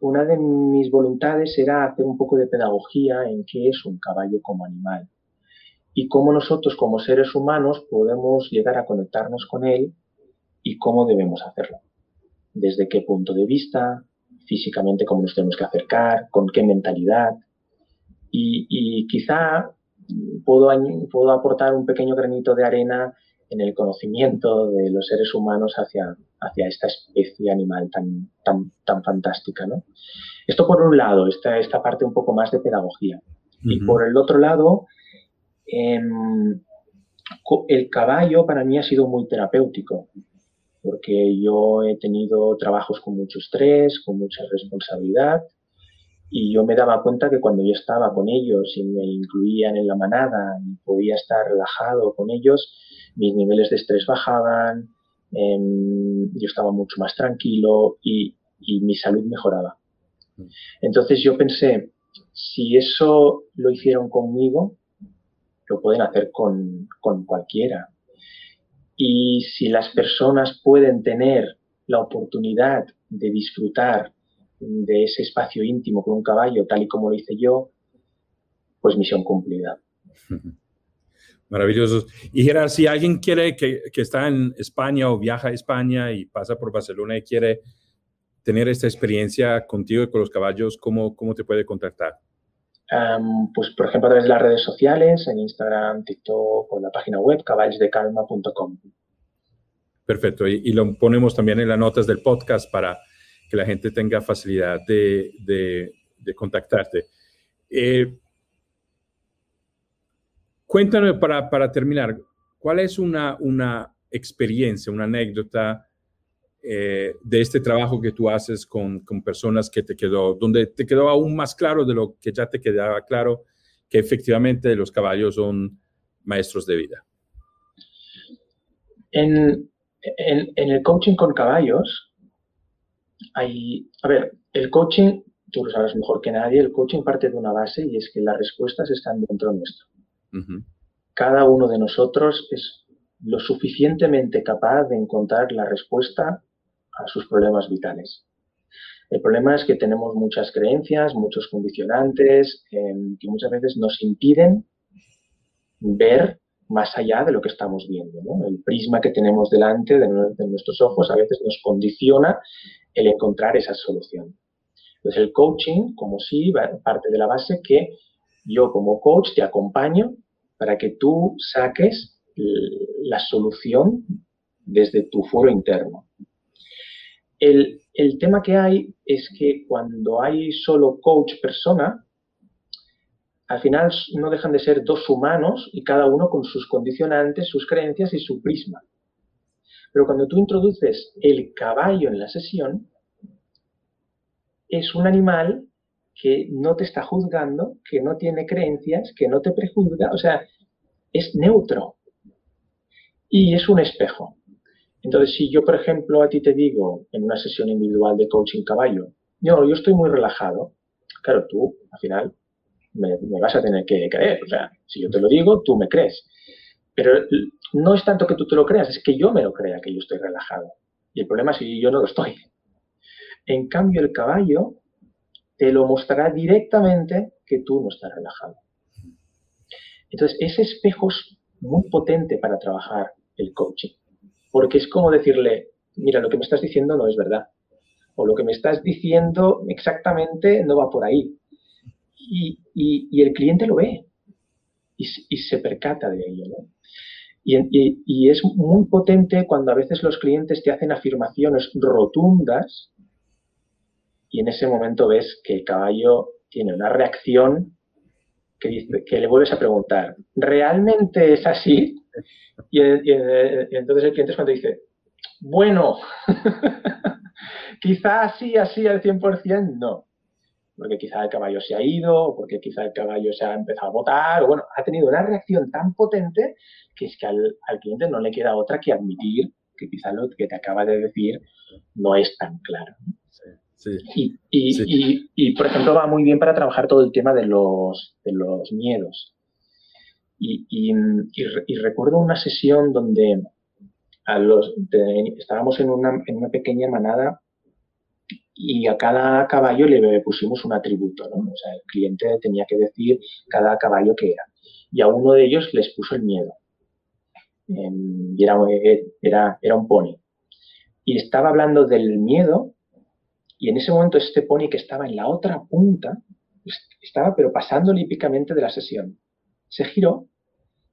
una 0.00 0.24
de 0.24 0.36
mis 0.36 0.90
voluntades 0.90 1.58
era 1.58 1.86
hacer 1.86 2.04
un 2.04 2.16
poco 2.16 2.36
de 2.36 2.46
pedagogía 2.46 3.24
en 3.24 3.44
qué 3.44 3.68
es 3.68 3.84
un 3.86 3.98
caballo 3.98 4.40
como 4.42 4.64
animal 4.64 5.08
y 5.94 6.08
cómo 6.08 6.32
nosotros 6.32 6.76
como 6.76 6.98
seres 6.98 7.34
humanos 7.34 7.86
podemos 7.90 8.48
llegar 8.50 8.78
a 8.78 8.86
conectarnos 8.86 9.46
con 9.46 9.64
él 9.64 9.94
cómo 10.82 11.06
debemos 11.06 11.40
hacerlo. 11.42 11.78
Desde 12.52 12.88
qué 12.88 13.02
punto 13.02 13.32
de 13.32 13.46
vista, 13.46 14.02
físicamente 14.46 15.04
cómo 15.04 15.22
nos 15.22 15.34
tenemos 15.34 15.56
que 15.56 15.64
acercar, 15.64 16.28
con 16.30 16.48
qué 16.48 16.62
mentalidad. 16.64 17.30
Y, 18.30 19.06
quizá 19.08 19.70
puedo, 20.44 20.68
puedo 21.10 21.30
aportar 21.30 21.74
un 21.74 21.86
pequeño 21.86 22.14
granito 22.14 22.54
de 22.54 22.64
arena 22.64 23.14
en 23.50 23.60
el 23.60 23.74
conocimiento 23.74 24.70
de 24.70 24.90
los 24.90 25.06
seres 25.06 25.34
humanos 25.34 25.74
hacia, 25.76 26.16
hacia 26.40 26.66
esta 26.66 26.88
especie 26.88 27.52
animal 27.52 27.90
tan, 27.90 28.30
tan, 28.42 28.72
tan 28.84 29.02
fantástica. 29.02 29.66
¿no? 29.66 29.84
Esto 30.46 30.66
por 30.66 30.82
un 30.82 30.96
lado, 30.96 31.28
esta, 31.28 31.58
esta 31.58 31.82
parte 31.82 32.04
un 32.04 32.14
poco 32.14 32.32
más 32.32 32.50
de 32.50 32.60
pedagogía. 32.60 33.20
Y 33.64 33.78
por 33.84 34.04
el 34.04 34.16
otro 34.16 34.38
lado, 34.38 34.86
em, 35.66 36.60
el 37.68 37.90
caballo 37.90 38.44
para 38.44 38.64
mí 38.64 38.76
ha 38.76 38.82
sido 38.82 39.06
muy 39.06 39.28
terapéutico 39.28 40.08
porque 40.82 41.38
yo 41.40 41.82
he 41.84 41.96
tenido 41.98 42.56
trabajos 42.58 43.00
con 43.00 43.16
mucho 43.16 43.38
estrés, 43.38 44.02
con 44.04 44.18
mucha 44.18 44.42
responsabilidad 44.50 45.42
Y 46.30 46.52
yo 46.54 46.64
me 46.64 46.74
daba 46.74 47.02
cuenta 47.02 47.30
que 47.30 47.40
cuando 47.40 47.62
yo 47.62 47.72
estaba 47.74 48.12
con 48.14 48.28
ellos 48.28 48.72
y 48.76 48.84
me 48.84 49.04
incluían 49.04 49.76
en 49.76 49.86
la 49.86 49.96
manada 49.96 50.58
y 50.66 50.76
podía 50.84 51.14
estar 51.14 51.46
relajado 51.46 52.14
con 52.14 52.30
ellos, 52.30 52.72
mis 53.16 53.34
niveles 53.34 53.70
de 53.70 53.76
estrés 53.76 54.06
bajaban, 54.06 54.88
em, 55.32 56.30
yo 56.34 56.46
estaba 56.46 56.72
mucho 56.72 56.96
más 56.98 57.14
tranquilo 57.16 57.98
y, 58.02 58.36
y 58.60 58.80
mi 58.80 58.94
salud 58.96 59.24
mejoraba. 59.24 59.76
Entonces 60.80 61.22
yo 61.22 61.36
pensé, 61.36 61.92
si 62.32 62.76
eso 62.76 63.44
lo 63.54 63.70
hicieron 63.70 64.08
conmigo, 64.08 64.76
lo 65.68 65.80
pueden 65.80 66.02
hacer 66.02 66.30
con, 66.32 66.88
con 67.00 67.24
cualquiera. 67.26 67.88
Y 68.96 69.42
si 69.56 69.68
las 69.68 69.88
personas 69.90 70.60
pueden 70.62 71.02
tener 71.02 71.56
la 71.86 72.00
oportunidad 72.00 72.84
de 73.08 73.30
disfrutar 73.30 74.12
de 74.60 75.04
ese 75.04 75.22
espacio 75.22 75.62
íntimo 75.62 76.02
con 76.02 76.14
un 76.14 76.22
caballo, 76.22 76.66
tal 76.66 76.82
y 76.82 76.88
como 76.88 77.10
lo 77.10 77.16
hice 77.16 77.34
yo, 77.36 77.70
pues 78.80 78.96
misión 78.96 79.24
cumplida. 79.24 79.78
Maravilloso. 81.48 82.06
Y 82.32 82.44
Gerard, 82.44 82.70
si 82.70 82.86
alguien 82.86 83.18
quiere 83.18 83.56
que, 83.56 83.82
que, 83.92 84.00
está 84.00 84.26
en 84.26 84.54
España 84.56 85.10
o 85.10 85.18
viaja 85.18 85.48
a 85.48 85.52
España 85.52 86.10
y 86.10 86.24
pasa 86.24 86.56
por 86.56 86.72
Barcelona 86.72 87.18
y 87.18 87.22
quiere 87.22 87.60
tener 88.42 88.68
esta 88.68 88.86
experiencia 88.86 89.66
contigo 89.66 90.02
y 90.02 90.10
con 90.10 90.20
los 90.20 90.30
caballos, 90.30 90.78
¿cómo, 90.78 91.14
cómo 91.14 91.34
te 91.34 91.44
puede 91.44 91.66
contactar? 91.66 92.14
Pues, 93.54 93.70
por 93.76 93.86
ejemplo, 93.86 94.08
a 94.08 94.10
través 94.10 94.24
de 94.24 94.28
las 94.28 94.42
redes 94.42 94.62
sociales, 94.62 95.26
en 95.28 95.38
Instagram, 95.38 96.04
TikTok 96.04 96.72
o 96.72 96.76
en 96.76 96.82
la 96.82 96.90
página 96.90 97.18
web 97.18 97.42
caballosdecalma.com. 97.44 98.78
Perfecto. 100.04 100.46
Y, 100.46 100.72
lo 100.72 100.94
ponemos 100.94 101.34
también 101.34 101.60
en 101.60 101.68
las 101.68 101.78
notas 101.78 102.06
del 102.06 102.22
podcast 102.22 102.70
para 102.70 102.98
que 103.48 103.56
la 103.56 103.64
gente 103.64 103.90
tenga 103.90 104.20
facilidad 104.20 104.80
de, 104.86 105.92
contactarte. 106.36 107.06
Eh, 107.70 108.18
cuéntanos 110.66 111.18
para, 111.18 111.72
terminar, 111.72 112.18
¿cuál 112.58 112.80
es 112.80 112.98
una 112.98 113.94
experiencia, 114.10 114.92
una 114.92 115.04
anécdota 115.04 115.86
eh, 116.62 117.14
de 117.22 117.40
este 117.40 117.60
trabajo 117.60 118.00
que 118.00 118.12
tú 118.12 118.30
haces 118.30 118.64
con, 118.64 119.00
con, 119.00 119.22
personas 119.22 119.68
que 119.68 119.82
te 119.82 119.96
quedó, 119.96 120.34
donde 120.34 120.66
te 120.66 120.86
quedó 120.86 121.08
aún 121.08 121.34
más 121.34 121.56
claro 121.56 121.84
de 121.84 121.94
lo 121.94 122.16
que 122.20 122.32
ya 122.32 122.46
te 122.46 122.60
quedaba 122.60 123.04
claro, 123.04 123.42
que 123.88 123.98
efectivamente 123.98 124.76
los 124.76 124.92
caballos 124.92 125.34
son 125.34 125.80
maestros 126.24 126.64
de 126.66 126.76
vida? 126.76 127.04
En, 129.10 129.70
en, 130.02 130.52
el 130.56 130.82
coaching 130.82 131.16
con 131.16 131.34
caballos, 131.34 132.12
hay, 133.34 133.90
a 134.02 134.08
ver, 134.08 134.32
el 134.52 134.70
coaching, 134.70 135.22
tú 135.50 135.64
lo 135.64 135.70
sabes 135.70 135.94
mejor 135.96 136.20
que 136.20 136.32
nadie, 136.32 136.60
el 136.60 136.72
coaching 136.72 137.02
parte 137.02 137.28
de 137.28 137.36
una 137.36 137.52
base 137.52 137.84
y 137.84 137.96
es 137.96 138.10
que 138.14 138.20
las 138.20 138.38
respuestas 138.38 138.90
están 138.90 139.20
dentro 139.20 139.52
nuestro. 139.52 139.86
Cada 141.14 141.44
uno 141.44 141.68
de 141.68 141.78
nosotros 141.78 142.48
es 142.50 142.86
lo 143.24 143.38
suficientemente 143.38 144.42
capaz 144.42 144.84
de 144.84 144.96
encontrar 144.96 145.52
la 145.52 145.68
respuesta 145.68 146.42
a 146.98 147.06
sus 147.06 147.26
problemas 147.28 147.68
vitales. 147.68 148.24
El 149.10 149.20
problema 149.20 149.54
es 149.54 149.64
que 149.64 149.74
tenemos 149.74 150.14
muchas 150.14 150.50
creencias, 150.52 151.14
muchos 151.14 151.48
condicionantes 151.48 152.64
em, 152.70 153.16
que 153.18 153.28
muchas 153.28 153.50
veces 153.50 153.76
nos 153.76 154.02
impiden 154.02 154.64
ver 155.80 156.40
más 156.68 156.96
allá 156.96 157.24
de 157.24 157.32
lo 157.32 157.40
que 157.42 157.50
estamos 157.50 157.86
viendo. 157.88 158.18
El 158.48 158.62
prisma 158.64 159.00
que 159.00 159.10
tenemos 159.10 159.50
delante 159.50 159.98
de, 159.98 160.08
nuestros 160.08 160.80
ojos 160.80 161.10
a 161.10 161.16
veces 161.16 161.40
nos 161.44 161.60
condiciona 161.62 162.38
el 162.94 163.08
encontrar 163.08 163.56
esa 163.56 163.74
solución. 163.74 164.34
Entonces 164.96 165.22
el 165.22 165.32
coaching, 165.32 165.94
como 165.94 166.18
sí, 166.18 166.52
parte 166.82 167.10
de 167.10 167.18
la 167.18 167.26
base 167.26 167.60
que 167.62 167.90
yo 168.44 168.72
como 168.72 169.00
coach 169.00 169.34
te 169.34 169.42
acompaño 169.42 170.14
para 170.56 170.78
que 170.78 170.96
tú 170.98 171.34
saques 171.52 172.18
la 173.02 173.18
solución 173.18 174.04
desde 174.64 175.02
tu 175.02 175.22
foro 175.24 175.50
interno. 175.50 176.06
El, 177.42 178.18
tema 178.20 178.40
que 178.40 178.56
hay 178.56 178.94
es 179.04 179.28
que 179.36 179.64
cuando 179.66 180.22
hay 180.22 180.52
solo 180.52 181.00
coach 181.00 181.32
persona, 181.42 182.06
al 183.48 183.60
final 183.60 183.90
no 184.14 184.30
dejan 184.30 184.52
de 184.52 184.60
ser 184.60 184.84
dos 184.84 185.10
humanos 185.10 185.68
y 185.72 185.82
cada 185.82 186.06
uno 186.06 186.30
con 186.30 186.44
sus 186.44 186.68
condicionantes, 186.68 187.48
sus 187.48 187.66
creencias 187.66 188.14
y 188.14 188.20
su 188.20 188.40
prisma. 188.40 188.80
Pero 189.92 190.06
cuando 190.06 190.28
tú 190.28 190.38
introduces 190.38 191.12
el 191.20 191.52
caballo 191.52 192.10
en 192.10 192.20
la 192.20 192.28
sesión, 192.28 192.88
es 194.68 194.94
un 194.94 195.08
animal 195.08 195.66
que 196.14 196.46
no 196.48 196.76
te 196.76 196.84
está 196.84 197.02
juzgando, 197.02 197.74
que 197.90 198.00
no 198.00 198.18
tiene 198.18 198.46
creencias, 198.46 199.12
que 199.16 199.26
no 199.26 199.40
te 199.40 199.50
prejuzga, 199.50 200.12
o 200.12 200.16
sea, 200.16 200.46
es 201.12 201.34
neutro. 201.34 201.96
Y 203.28 203.52
es 203.54 203.68
un 203.68 203.80
espejo. 203.80 204.36
Entonces, 205.02 205.34
si 205.34 205.50
yo, 205.50 205.64
por 205.64 205.74
ejemplo, 205.74 206.22
a 206.22 206.28
ti 206.28 206.40
te 206.40 206.52
digo 206.52 207.06
en 207.12 207.24
una 207.24 207.36
sesión 207.36 207.68
individual 207.68 208.16
de 208.16 208.28
coaching 208.28 208.62
caballo, 208.62 209.08
yo, 209.40 209.64
yo 209.66 209.74
estoy 209.74 209.94
muy 209.94 210.08
relajado, 210.08 210.74
claro, 211.22 211.46
tú 211.48 211.76
al 211.90 211.98
final 211.98 212.32
me, 212.94 213.18
vas 213.40 213.56
a 213.56 213.62
tener 213.62 213.84
que 213.84 214.08
creer. 214.08 214.40
O 214.44 214.46
sea, 214.46 214.70
si 214.86 215.02
yo 215.02 215.10
te 215.10 215.20
lo 215.20 215.28
digo, 215.28 215.62
tú 215.62 215.76
me 215.76 215.88
crees. 215.88 216.24
Pero 216.94 217.12
no 217.72 217.94
es 217.94 218.04
tanto 218.04 218.26
que 218.26 218.36
tú 218.36 218.46
te 218.46 218.54
lo 218.54 218.64
creas, 218.64 218.88
es 218.90 219.02
que 219.02 219.16
yo 219.16 219.32
me 219.32 219.42
lo 219.42 219.52
crea 219.52 219.80
que 219.80 219.92
yo 219.92 219.98
estoy 219.98 220.18
relajado. 220.18 220.72
Y 221.14 221.22
el 221.22 221.26
problema 221.26 221.50
es 221.52 221.58
que 221.58 221.80
yo 221.80 221.90
no 221.90 222.00
lo 222.00 222.06
estoy. 222.06 222.36
En 223.46 223.68
cambio, 223.68 224.02
el 224.02 224.12
caballo 224.12 224.74
te 225.56 225.72
lo 225.72 225.86
mostrará 225.86 226.30
directamente 226.32 227.32
que 227.44 227.62
tú 227.64 227.82
no 227.82 227.88
estás 227.88 228.14
relajado. 228.14 228.54
Entonces, 230.10 230.36
ese 230.40 230.62
espejo 230.62 231.10
es 231.10 231.38
muy 231.60 231.88
potente 231.90 232.38
para 232.38 232.58
trabajar 232.58 233.12
el 233.36 233.52
coaching 233.52 234.01
porque 234.52 234.78
es 234.78 234.86
como 234.86 235.10
decirle, 235.10 235.70
mira, 235.96 236.20
lo 236.20 236.28
que 236.28 236.36
me 236.36 236.44
estás 236.44 236.60
diciendo 236.60 236.96
no 236.96 237.08
es 237.08 237.16
verdad, 237.16 237.46
o 238.14 238.26
lo 238.26 238.34
que 238.34 238.44
me 238.44 238.52
estás 238.52 238.82
diciendo 238.82 239.64
exactamente 239.68 240.62
no 240.64 240.76
va 240.76 240.90
por 240.90 241.04
ahí. 241.04 241.36
Y, 242.14 242.58
el 243.20 243.32
cliente 243.32 243.66
lo 243.66 243.76
ve 243.76 244.06
y, 244.96 245.36
se 245.36 245.58
percata 245.58 246.08
de 246.10 246.22
ello. 246.24 246.44
Y, 247.42 248.30
es 248.30 248.42
muy 248.44 248.86
potente 248.86 249.46
cuando 249.46 249.72
a 249.72 249.74
veces 249.74 250.02
los 250.02 250.18
clientes 250.18 250.62
te 250.62 250.70
hacen 250.70 250.92
afirmaciones 250.92 251.70
rotundas 251.74 252.92
y 254.30 254.40
en 254.40 254.48
ese 254.48 254.66
momento 254.66 255.08
ves 255.08 255.40
que 255.44 255.54
el 255.54 255.64
caballo 255.64 256.28
tiene 256.48 256.74
una 256.74 256.90
reacción 256.90 257.76
que, 258.60 258.86
que 259.06 259.18
le 259.18 259.26
vuelves 259.26 259.52
a 259.52 259.58
preguntar, 259.58 260.14
¿realmente 260.36 261.32
es 261.32 261.46
así? 261.46 262.01
Y, 262.70 262.80
entonces 262.80 264.04
el 264.04 264.12
cliente 264.12 264.32
es 264.32 264.36
cuando 264.36 264.52
dice, 264.52 264.80
bueno, 265.40 265.98
quizá 267.80 268.22
así, 268.22 268.56
así 268.56 268.86
al 268.86 269.02
100%, 269.02 269.78
no. 269.78 270.06
Porque 270.76 270.98
quizá 270.98 271.22
el 271.22 271.28
caballo 271.28 271.60
se 271.60 271.74
ha 271.74 271.82
ido, 271.82 272.16
o 272.16 272.36
porque 272.36 272.60
quizá 272.60 272.84
el 272.84 272.92
caballo 272.92 273.32
se 273.32 273.44
ha 273.44 273.54
empezado 273.54 273.88
a 273.88 273.92
botar, 273.92 274.42
o 274.42 274.46
bueno, 274.46 274.64
ha 274.76 274.82
tenido 274.82 275.08
una 275.08 275.22
reacción 275.22 275.70
tan 275.70 275.94
potente 275.94 276.56
que 276.96 277.06
es 277.06 277.16
que 277.18 277.26
al, 277.26 277.56
cliente 277.80 278.08
no 278.08 278.20
le 278.20 278.30
queda 278.30 278.56
otra 278.56 278.80
que 278.80 278.92
admitir 278.92 279.52
que 279.76 279.88
quizá 279.88 280.12
lo 280.12 280.28
que 280.30 280.46
te 280.46 280.54
acaba 280.54 280.84
de 280.84 280.98
decir 280.98 281.40
no 281.94 282.14
es 282.16 282.36
tan 282.38 282.58
claro. 282.58 282.94
Y, 284.14 284.38
y, 285.34 285.54
por 285.56 285.66
ejemplo, 285.66 285.94
va 285.94 286.06
muy 286.06 286.22
bien 286.22 286.38
para 286.38 286.54
trabajar 286.54 286.86
todo 286.86 287.02
el 287.02 287.10
tema 287.10 287.34
de 287.34 287.46
los, 287.46 288.16
de 288.24 288.32
los 288.32 288.70
miedos. 288.72 289.31
Y, 290.44 291.76
recuerdo 291.82 292.18
una 292.18 292.34
sesión 292.34 292.92
donde 292.92 293.42
estábamos 295.38 295.78
en 295.78 295.90
una, 295.90 296.20
en 296.26 296.36
una, 296.36 296.48
pequeña 296.48 296.88
manada 296.88 297.40
y 298.54 298.88
a 298.88 298.96
cada 298.96 299.46
caballo 299.46 299.86
le 299.86 300.20
pusimos 300.20 300.64
un 300.64 300.72
atributo, 300.72 301.24
el 301.26 301.82
cliente 301.86 302.26
tenía 302.40 302.64
que 302.66 302.76
decir 302.76 303.20
cada 303.48 303.78
caballo 303.78 304.14
que 304.16 304.32
era. 304.32 304.42
Y 304.90 305.00
a 305.00 305.06
uno 305.06 305.32
de 305.32 305.44
ellos 305.44 305.70
les 305.72 305.94
puso 305.94 306.16
el 306.16 306.22
miedo. 306.22 306.52
Em, 307.68 308.34
y 308.36 308.42
era, 308.42 308.56
era, 309.22 309.58
era 309.62 309.76
un 309.76 309.86
pony. 309.86 310.16
Y 311.04 311.18
estaba 311.18 311.50
hablando 311.50 311.86
del 311.86 312.18
miedo 312.18 312.74
y 313.58 313.68
en 313.68 313.76
ese 313.76 313.92
momento 313.92 314.18
este 314.18 314.42
pony 314.42 314.68
que 314.68 314.76
estaba 314.76 315.06
en 315.06 315.14
la 315.14 315.28
otra 315.28 315.62
punta, 315.62 316.18
estaba 317.00 317.34
pero 317.36 317.52
pasando 317.52 317.92
olímpicamente 317.92 318.54
de 318.54 318.60
la 318.60 318.70
sesión. 318.70 319.18
Se 319.68 319.84
giró 319.84 320.26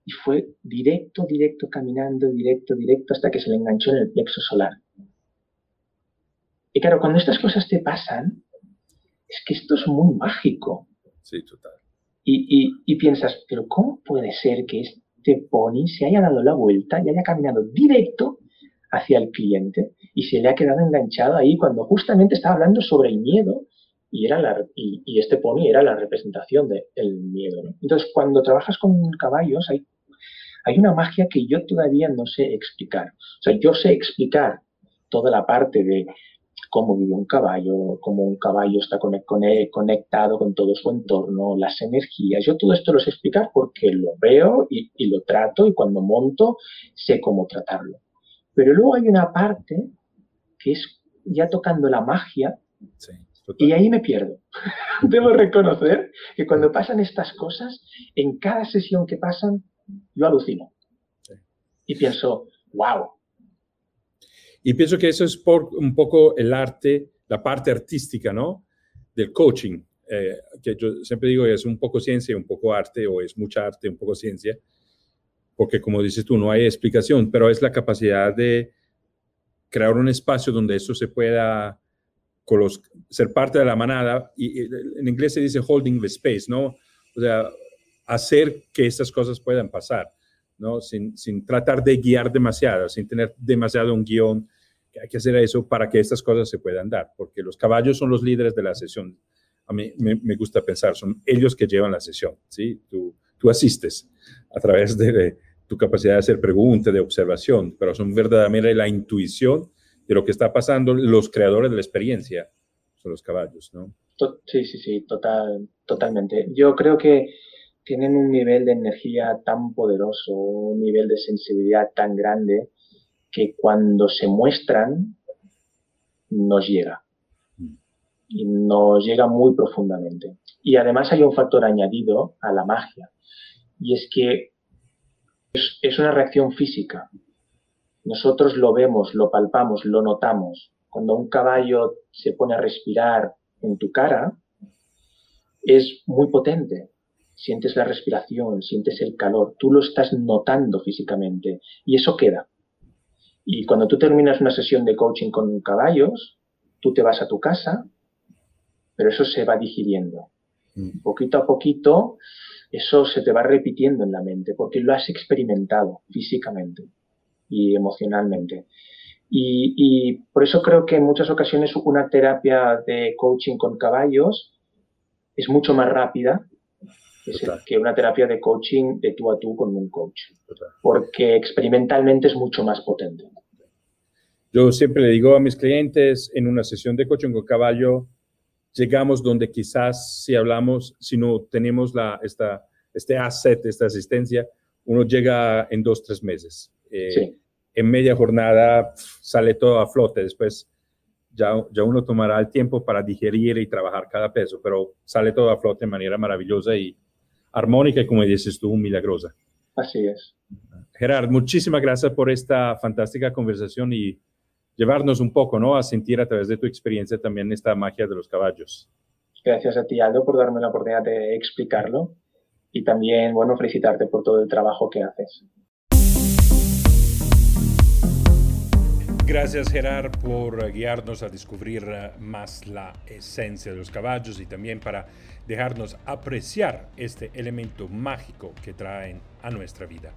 y 0.10 0.12
fue 0.24 0.48
directo, 0.64 1.28
directo, 1.30 1.70
caminando, 1.70 2.32
directo, 2.32 2.76
directo, 2.76 3.14
hasta 3.14 3.30
que 3.30 3.40
se 3.40 3.52
le 3.52 3.58
enganchó 3.58 3.92
en 3.92 3.98
el 3.98 4.12
plexo 4.12 4.42
solar. 4.42 4.72
Y 6.74 6.82
claro, 6.82 7.00
cuando 7.00 7.20
estas 7.20 7.38
cosas 7.38 7.68
te 7.68 7.78
pasan, 7.78 8.42
es 9.28 9.38
que 9.46 9.54
esto 9.54 9.76
es 9.76 9.88
muy 9.88 10.16
mágico. 10.16 10.88
Sí, 11.22 11.46
total. 11.46 11.74
Y, 12.24 12.74
y, 12.88 12.96
piensas, 12.98 13.46
pero 13.48 13.68
¿cómo 13.68 14.02
puede 14.04 14.32
ser 14.32 14.66
que 14.66 14.82
este 14.82 15.48
pony 15.52 15.86
se 15.86 16.08
haya 16.08 16.22
dado 16.22 16.42
la 16.42 16.56
vuelta 16.56 17.00
y 17.00 17.10
haya 17.10 17.22
caminado 17.24 17.64
directo 17.72 18.40
hacia 18.92 19.20
el 19.20 19.30
cliente 19.30 19.92
y 20.16 20.24
se 20.24 20.40
le 20.40 20.50
ha 20.50 20.56
quedado 20.56 20.80
enganchado 20.80 21.36
ahí 21.36 21.56
cuando 21.56 21.86
justamente 21.86 22.34
estaba 22.34 22.56
hablando 22.56 22.82
sobre 22.82 23.10
el 23.10 23.20
miedo 23.20 23.62
y, 24.12 24.26
era 24.26 24.42
la, 24.42 24.66
y, 24.76 25.20
este 25.20 25.38
pony 25.38 25.68
era 25.68 25.84
la 25.84 25.96
representación 25.96 26.68
del 26.68 27.20
miedo. 27.20 27.62
Entonces, 27.82 28.10
cuando 28.14 28.42
trabajas 28.42 28.78
con 28.78 29.12
caballos, 29.12 29.70
hay, 29.70 29.86
hay 30.66 30.78
una 30.78 30.94
magia 30.94 31.28
que 31.30 31.46
yo 31.48 31.66
todavía 31.66 32.10
no 32.10 32.26
sé 32.26 32.54
explicar. 32.54 33.08
O 33.08 33.42
sea, 33.42 33.58
yo 33.60 33.74
sé 33.74 33.92
explicar 33.92 34.62
toda 35.10 35.32
la 35.32 35.46
parte 35.46 35.84
de 35.84 36.06
cómo 36.70 36.98
vive 36.98 37.14
un 37.14 37.26
caballo, 37.26 38.00
cómo 38.02 38.24
un 38.24 38.38
caballo 38.38 38.80
está 38.80 39.00
conectado 39.00 40.38
con 40.38 40.54
todo 40.54 40.76
su 40.76 40.90
entorno, 40.90 41.58
las 41.58 41.82
energías. 41.82 42.46
Yo 42.46 42.58
todo 42.58 42.74
esto 42.74 42.94
lo 42.94 43.00
sé 43.00 43.10
explicar 43.10 43.50
porque 43.54 43.92
lo 43.92 44.12
veo 44.20 44.68
y, 44.70 44.92
y 44.96 45.10
lo 45.10 45.22
trato 45.22 45.66
y 45.68 45.74
cuando 45.74 46.02
monto 46.02 46.58
sé 46.96 47.20
cómo 47.20 47.48
tratarlo. 47.48 47.98
Pero 48.54 48.74
luego 48.74 48.96
hay 48.96 49.08
una 49.08 49.32
parte 49.32 49.84
que 50.60 50.74
es 50.74 51.02
ya 51.26 51.48
tocando 51.48 51.90
la 51.90 52.02
magia 52.02 52.60
y 53.58 53.72
ahí 53.72 53.90
me 53.90 54.00
pierdo. 54.00 54.38
Debo 55.02 55.30
reconocer 55.30 56.12
que 56.36 56.46
cuando 56.46 56.72
pasan 56.72 57.00
estas 57.00 57.34
cosas, 57.34 57.82
en 58.16 58.38
cada 58.38 58.66
sesión 58.66 59.06
que 59.08 59.18
pasan, 59.18 59.64
yo 60.16 60.26
alucino. 60.26 60.74
Y 61.86 61.96
pienso, 61.96 62.48
wow. 62.74 63.10
Y 64.62 64.74
pienso 64.74 64.98
que 64.98 65.10
eso 65.10 65.26
es 65.26 65.38
por 65.38 65.70
un 65.76 65.96
poco 65.96 66.36
el 66.38 66.54
arte, 66.54 67.10
la 67.28 67.42
parte 67.42 67.72
artística, 67.72 68.32
¿no? 68.34 68.66
Del 69.16 69.32
coaching, 69.32 69.82
eh, 70.08 70.38
que 70.62 70.76
yo 70.76 71.04
siempre 71.04 71.30
digo 71.30 71.46
es 71.46 71.66
un 71.66 71.78
poco 71.78 72.00
ciencia, 72.00 72.36
un 72.36 72.46
poco 72.46 72.74
arte, 72.74 73.08
o 73.08 73.22
es 73.22 73.38
mucha 73.38 73.66
arte, 73.66 73.90
un 73.90 73.98
poco 73.98 74.16
ciencia, 74.16 74.58
porque 75.56 75.80
como 75.80 76.02
dices 76.02 76.26
tú, 76.26 76.38
no 76.38 76.52
hay 76.52 76.66
explicación, 76.66 77.32
pero 77.32 77.50
es 77.50 77.62
la 77.62 77.72
capacidad 77.72 78.36
de 78.36 78.72
crear 79.70 79.94
un 79.94 80.10
espacio 80.10 80.52
donde 80.52 80.76
eso 80.76 80.94
se 80.94 81.08
pueda 81.08 81.80
ser 83.10 83.32
parte 83.32 83.60
de 83.60 83.66
la 83.66 83.76
manada, 83.76 84.32
y, 84.36 84.62
en 84.62 85.08
inglés 85.08 85.34
se 85.36 85.42
dice 85.42 85.60
holding 85.66 86.00
the 86.00 86.08
space, 86.08 86.46
¿no? 86.48 86.76
O 87.16 87.22
sea, 87.22 87.48
hacer 88.10 88.64
que 88.74 88.86
estas 88.86 89.12
cosas 89.12 89.40
puedan 89.40 89.70
pasar, 89.70 90.12
¿no? 90.58 90.82
Sin, 90.82 91.18
sin 91.18 91.46
tratar 91.46 91.84
de 91.84 91.98
guiar 91.98 92.32
demasiado, 92.32 92.90
sin 92.90 93.08
tener 93.08 93.34
demasiado 93.38 93.94
un 93.94 94.04
guion, 94.04 94.48
hay 95.02 95.08
que 95.08 95.18
hacer 95.18 95.36
eso 95.36 95.68
para 95.68 95.88
que 95.90 96.00
estas 96.00 96.22
cosas 96.22 96.50
se 96.50 96.60
puedan 96.60 96.90
dar, 96.90 97.12
porque 97.16 97.42
los 97.42 97.56
caballos 97.56 97.98
son 97.98 98.10
los 98.10 98.24
líderes 98.24 98.56
de 98.56 98.64
la 98.64 98.74
sesión. 98.74 99.18
A 99.68 99.74
mí 99.74 99.94
me, 99.98 100.16
me 100.16 100.36
gusta 100.36 100.66
pensar, 100.66 100.96
son 100.96 101.22
ellos 101.26 101.56
que 101.56 101.68
llevan 101.68 101.92
la 101.92 102.00
sesión, 102.00 102.36
¿sí? 102.48 102.82
Tú, 102.90 103.16
tú 103.38 103.50
asistes 103.50 104.10
a 104.54 104.60
través 104.60 104.98
de, 104.98 105.38
tu 105.70 105.78
capacidad 105.78 106.14
de 106.14 106.20
hacer 106.20 106.42
preguntas, 106.42 106.92
de 106.92 107.00
observación, 107.00 107.78
pero 107.78 107.94
son 107.94 108.14
verdaderamente 108.14 108.74
la 108.74 108.88
intuición 108.88 109.72
de 110.08 110.16
lo 110.16 110.26
que 110.26 110.32
está 110.32 110.52
pasando, 110.52 110.96
los 110.96 111.30
creadores 111.30 111.70
de 111.70 111.76
la 111.76 111.82
experiencia 111.82 112.50
son 112.96 113.12
los 113.12 113.22
caballos, 113.22 113.72
¿no? 113.74 113.94
Sí, 114.48 114.66
sí, 114.66 114.80
sí, 114.80 115.06
total, 115.08 115.70
totalmente. 115.86 116.48
Yo 116.54 116.76
creo 116.76 116.98
que 116.98 117.28
tienen 117.90 118.16
un 118.16 118.30
nivel 118.30 118.66
de 118.66 118.74
energía 118.74 119.40
tan 119.44 119.74
poderoso, 119.74 120.32
un 120.32 120.80
nivel 120.80 121.08
de 121.08 121.18
sensibilidad 121.18 121.90
tan 121.96 122.16
grande, 122.16 122.70
que 123.32 123.56
cuando 123.58 124.08
se 124.08 124.28
muestran, 124.28 125.18
nos 126.30 126.68
llega. 126.68 127.02
Y 128.28 128.46
nos 128.46 129.04
llega 129.04 129.26
muy 129.26 129.56
profundamente. 129.56 130.38
Y 130.62 130.76
además 130.76 131.12
hay 131.12 131.24
un 131.24 131.34
factor 131.34 131.66
añadido 131.66 132.36
a 132.42 132.52
la 132.52 132.64
magia, 132.64 133.10
y 133.80 133.96
es 133.96 134.08
que 134.14 134.52
es 135.82 135.98
una 135.98 136.12
reacción 136.12 136.52
física. 136.52 137.10
Nosotros 138.04 138.56
lo 138.56 138.72
vemos, 138.72 139.16
lo 139.16 139.32
palpamos, 139.32 139.84
lo 139.84 140.04
notamos. 140.04 140.72
Cuando 140.92 141.16
un 141.16 141.28
caballo 141.28 141.96
se 142.12 142.34
pone 142.34 142.54
a 142.54 142.62
respirar 142.62 143.34
en 143.64 143.80
tu 143.80 143.92
cara, 143.92 144.38
es 145.64 146.04
muy 146.06 146.30
potente. 146.30 146.92
Sientes 147.42 147.74
la 147.78 147.86
respiración, 147.86 148.62
sientes 148.62 149.02
el 149.02 149.16
calor, 149.16 149.56
tú 149.58 149.72
lo 149.72 149.80
estás 149.80 150.12
notando 150.12 150.82
físicamente 150.82 151.62
y 151.86 151.96
eso 151.96 152.18
queda. 152.18 152.50
Y 153.46 153.66
cuando 153.66 153.88
tú 153.88 153.98
terminas 153.98 154.42
una 154.42 154.52
sesión 154.52 154.84
de 154.84 154.98
coaching 154.98 155.32
con 155.32 155.62
caballos, 155.62 156.38
tú 156.82 156.94
te 156.94 157.02
vas 157.02 157.22
a 157.22 157.30
tu 157.30 157.40
casa, 157.40 157.86
pero 158.98 159.10
eso 159.10 159.24
se 159.24 159.46
va 159.46 159.58
digiriendo. 159.58 160.28
Mm. 160.76 161.00
Poquito 161.02 161.38
a 161.38 161.46
poquito, 161.46 162.18
eso 162.72 163.06
se 163.06 163.22
te 163.22 163.32
va 163.32 163.42
repitiendo 163.42 164.04
en 164.04 164.12
la 164.12 164.22
mente 164.22 164.54
porque 164.54 164.82
lo 164.82 164.94
has 164.94 165.08
experimentado 165.08 166.02
físicamente 166.12 166.90
y 167.48 167.74
emocionalmente. 167.74 168.66
Y, 169.30 170.24
por 170.34 170.44
eso 170.44 170.62
creo 170.62 170.86
que 170.86 170.98
en 170.98 171.06
muchas 171.06 171.30
ocasiones 171.30 171.74
una 171.78 172.10
terapia 172.10 172.82
de 172.86 173.14
coaching 173.16 173.56
con 173.58 173.78
caballos 173.78 174.52
es 175.38 175.48
mucho 175.48 175.74
más 175.74 175.88
rápida 175.88 176.49
que 177.66 177.78
una 177.78 177.94
terapia 177.94 178.28
de 178.28 178.40
coaching 178.40 179.00
de 179.00 179.14
tú 179.14 179.32
a 179.32 179.40
tú 179.40 179.56
con 179.56 179.76
un 179.76 179.90
coach, 179.90 180.20
porque 180.82 181.36
experimentalmente 181.36 182.28
es 182.28 182.36
mucho 182.36 182.64
más 182.64 182.82
potente. 182.82 183.26
Yo 184.52 184.72
siempre 184.72 185.04
le 185.04 185.10
digo 185.10 185.36
a 185.36 185.40
mis 185.40 185.56
clientes 185.56 186.32
en 186.34 186.48
una 186.48 186.64
sesión 186.64 186.96
de 186.96 187.08
coaching 187.08 187.32
con 187.32 187.46
caballo, 187.46 188.08
llegamos 188.74 189.22
donde 189.22 189.52
quizás 189.52 190.24
si 190.24 190.36
hablamos, 190.36 190.96
si 191.00 191.18
no 191.18 191.42
tenemos 191.42 191.94
la, 191.94 192.20
esta, 192.24 192.66
este 192.94 193.18
asset, 193.18 193.64
esta 193.66 193.86
asistencia, 193.86 194.48
uno 194.86 195.04
llega 195.04 195.68
en 195.70 195.84
dos, 195.84 196.04
tres 196.04 196.24
meses. 196.24 196.72
Eh, 196.90 197.36
en 197.76 197.92
media 197.92 198.16
jornada 198.16 198.94
sale 198.96 199.54
todo 199.54 199.80
a 199.80 199.88
flote, 199.88 200.24
después 200.24 200.68
ya, 201.32 201.64
ya 201.72 201.84
uno 201.84 202.04
tomará 202.04 202.40
el 202.40 202.50
tiempo 202.50 202.84
para 202.84 203.04
digerir 203.04 203.58
y 203.60 203.68
trabajar 203.68 204.08
cada 204.12 204.34
peso, 204.34 204.60
pero 204.62 204.96
sale 205.06 205.32
todo 205.32 205.52
a 205.52 205.60
flote 205.60 205.86
de 205.86 205.92
manera 205.92 206.18
maravillosa 206.18 206.76
y 206.76 206.98
armónica 207.52 208.02
y 208.02 208.08
como 208.08 208.24
dices 208.24 208.60
tú, 208.60 208.76
milagrosa. 208.76 209.34
Así 209.76 210.06
es. 210.08 210.36
Gerard, 210.94 211.30
muchísimas 211.30 211.82
gracias 211.82 212.12
por 212.12 212.30
esta 212.30 212.76
fantástica 212.78 213.32
conversación 213.32 213.94
y 213.94 214.20
llevarnos 214.76 215.20
un 215.20 215.32
poco, 215.32 215.60
¿no? 215.60 215.78
A 215.78 215.84
sentir 215.84 216.20
a 216.20 216.28
través 216.28 216.48
de 216.48 216.58
tu 216.58 216.66
experiencia 216.66 217.18
también 217.18 217.52
esta 217.52 217.76
magia 217.76 218.08
de 218.08 218.16
los 218.16 218.28
caballos. 218.28 218.90
Gracias 219.44 219.78
a 219.78 219.86
ti, 219.86 220.00
Aldo, 220.00 220.26
por 220.26 220.38
darme 220.38 220.60
la 220.60 220.68
oportunidad 220.70 221.04
de 221.04 221.36
explicarlo 221.36 222.16
y 222.72 222.84
también, 222.84 223.34
bueno, 223.34 223.58
felicitarte 223.58 224.08
por 224.08 224.24
todo 224.24 224.42
el 224.42 224.50
trabajo 224.50 224.90
que 224.90 225.04
haces. 225.04 225.44
Gracias 229.30 229.72
Gerard 229.72 230.10
por 230.18 230.72
guiarnos 230.72 231.22
a 231.22 231.30
descubrir 231.30 231.86
eh, 231.88 232.10
más 232.20 232.66
la 232.66 232.94
esencia 233.06 233.72
de 233.72 233.78
los 233.78 233.92
caballos 233.92 234.40
y 234.40 234.48
también 234.48 234.80
para 234.80 235.06
dejarnos 235.46 235.98
apreciar 236.08 236.90
este 236.98 237.30
elemento 237.36 237.88
mágico 237.88 238.56
que 238.64 238.74
traen 238.74 239.22
a 239.44 239.52
nuestra 239.52 239.86
vida. 239.86 240.14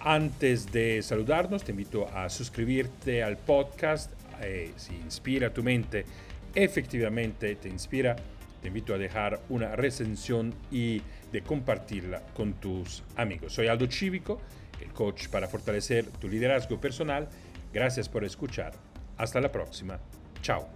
Antes 0.00 0.72
de 0.72 1.00
saludarnos, 1.02 1.62
te 1.62 1.70
invito 1.70 2.08
a 2.08 2.28
suscribirte 2.28 3.22
al 3.22 3.36
podcast. 3.36 4.10
Eh, 4.42 4.72
si 4.74 4.96
inspira 4.96 5.54
tu 5.54 5.62
mente, 5.62 6.04
efectivamente 6.52 7.54
te 7.54 7.68
inspira, 7.68 8.16
te 8.60 8.66
invito 8.66 8.92
a 8.92 8.98
dejar 8.98 9.38
una 9.50 9.76
recensión 9.76 10.52
y 10.72 11.00
de 11.30 11.42
compartirla 11.42 12.22
con 12.34 12.54
tus 12.54 13.04
amigos. 13.14 13.52
Soy 13.52 13.68
Aldo 13.68 13.88
Cívico, 13.88 14.40
el 14.80 14.92
coach 14.92 15.28
para 15.28 15.46
fortalecer 15.46 16.06
tu 16.06 16.28
liderazgo 16.28 16.80
personal 16.80 17.28
Gracias 17.72 18.08
por 18.08 18.24
escuchar. 18.24 18.72
Hasta 19.16 19.40
la 19.40 19.50
próxima. 19.50 19.98
Chao. 20.42 20.68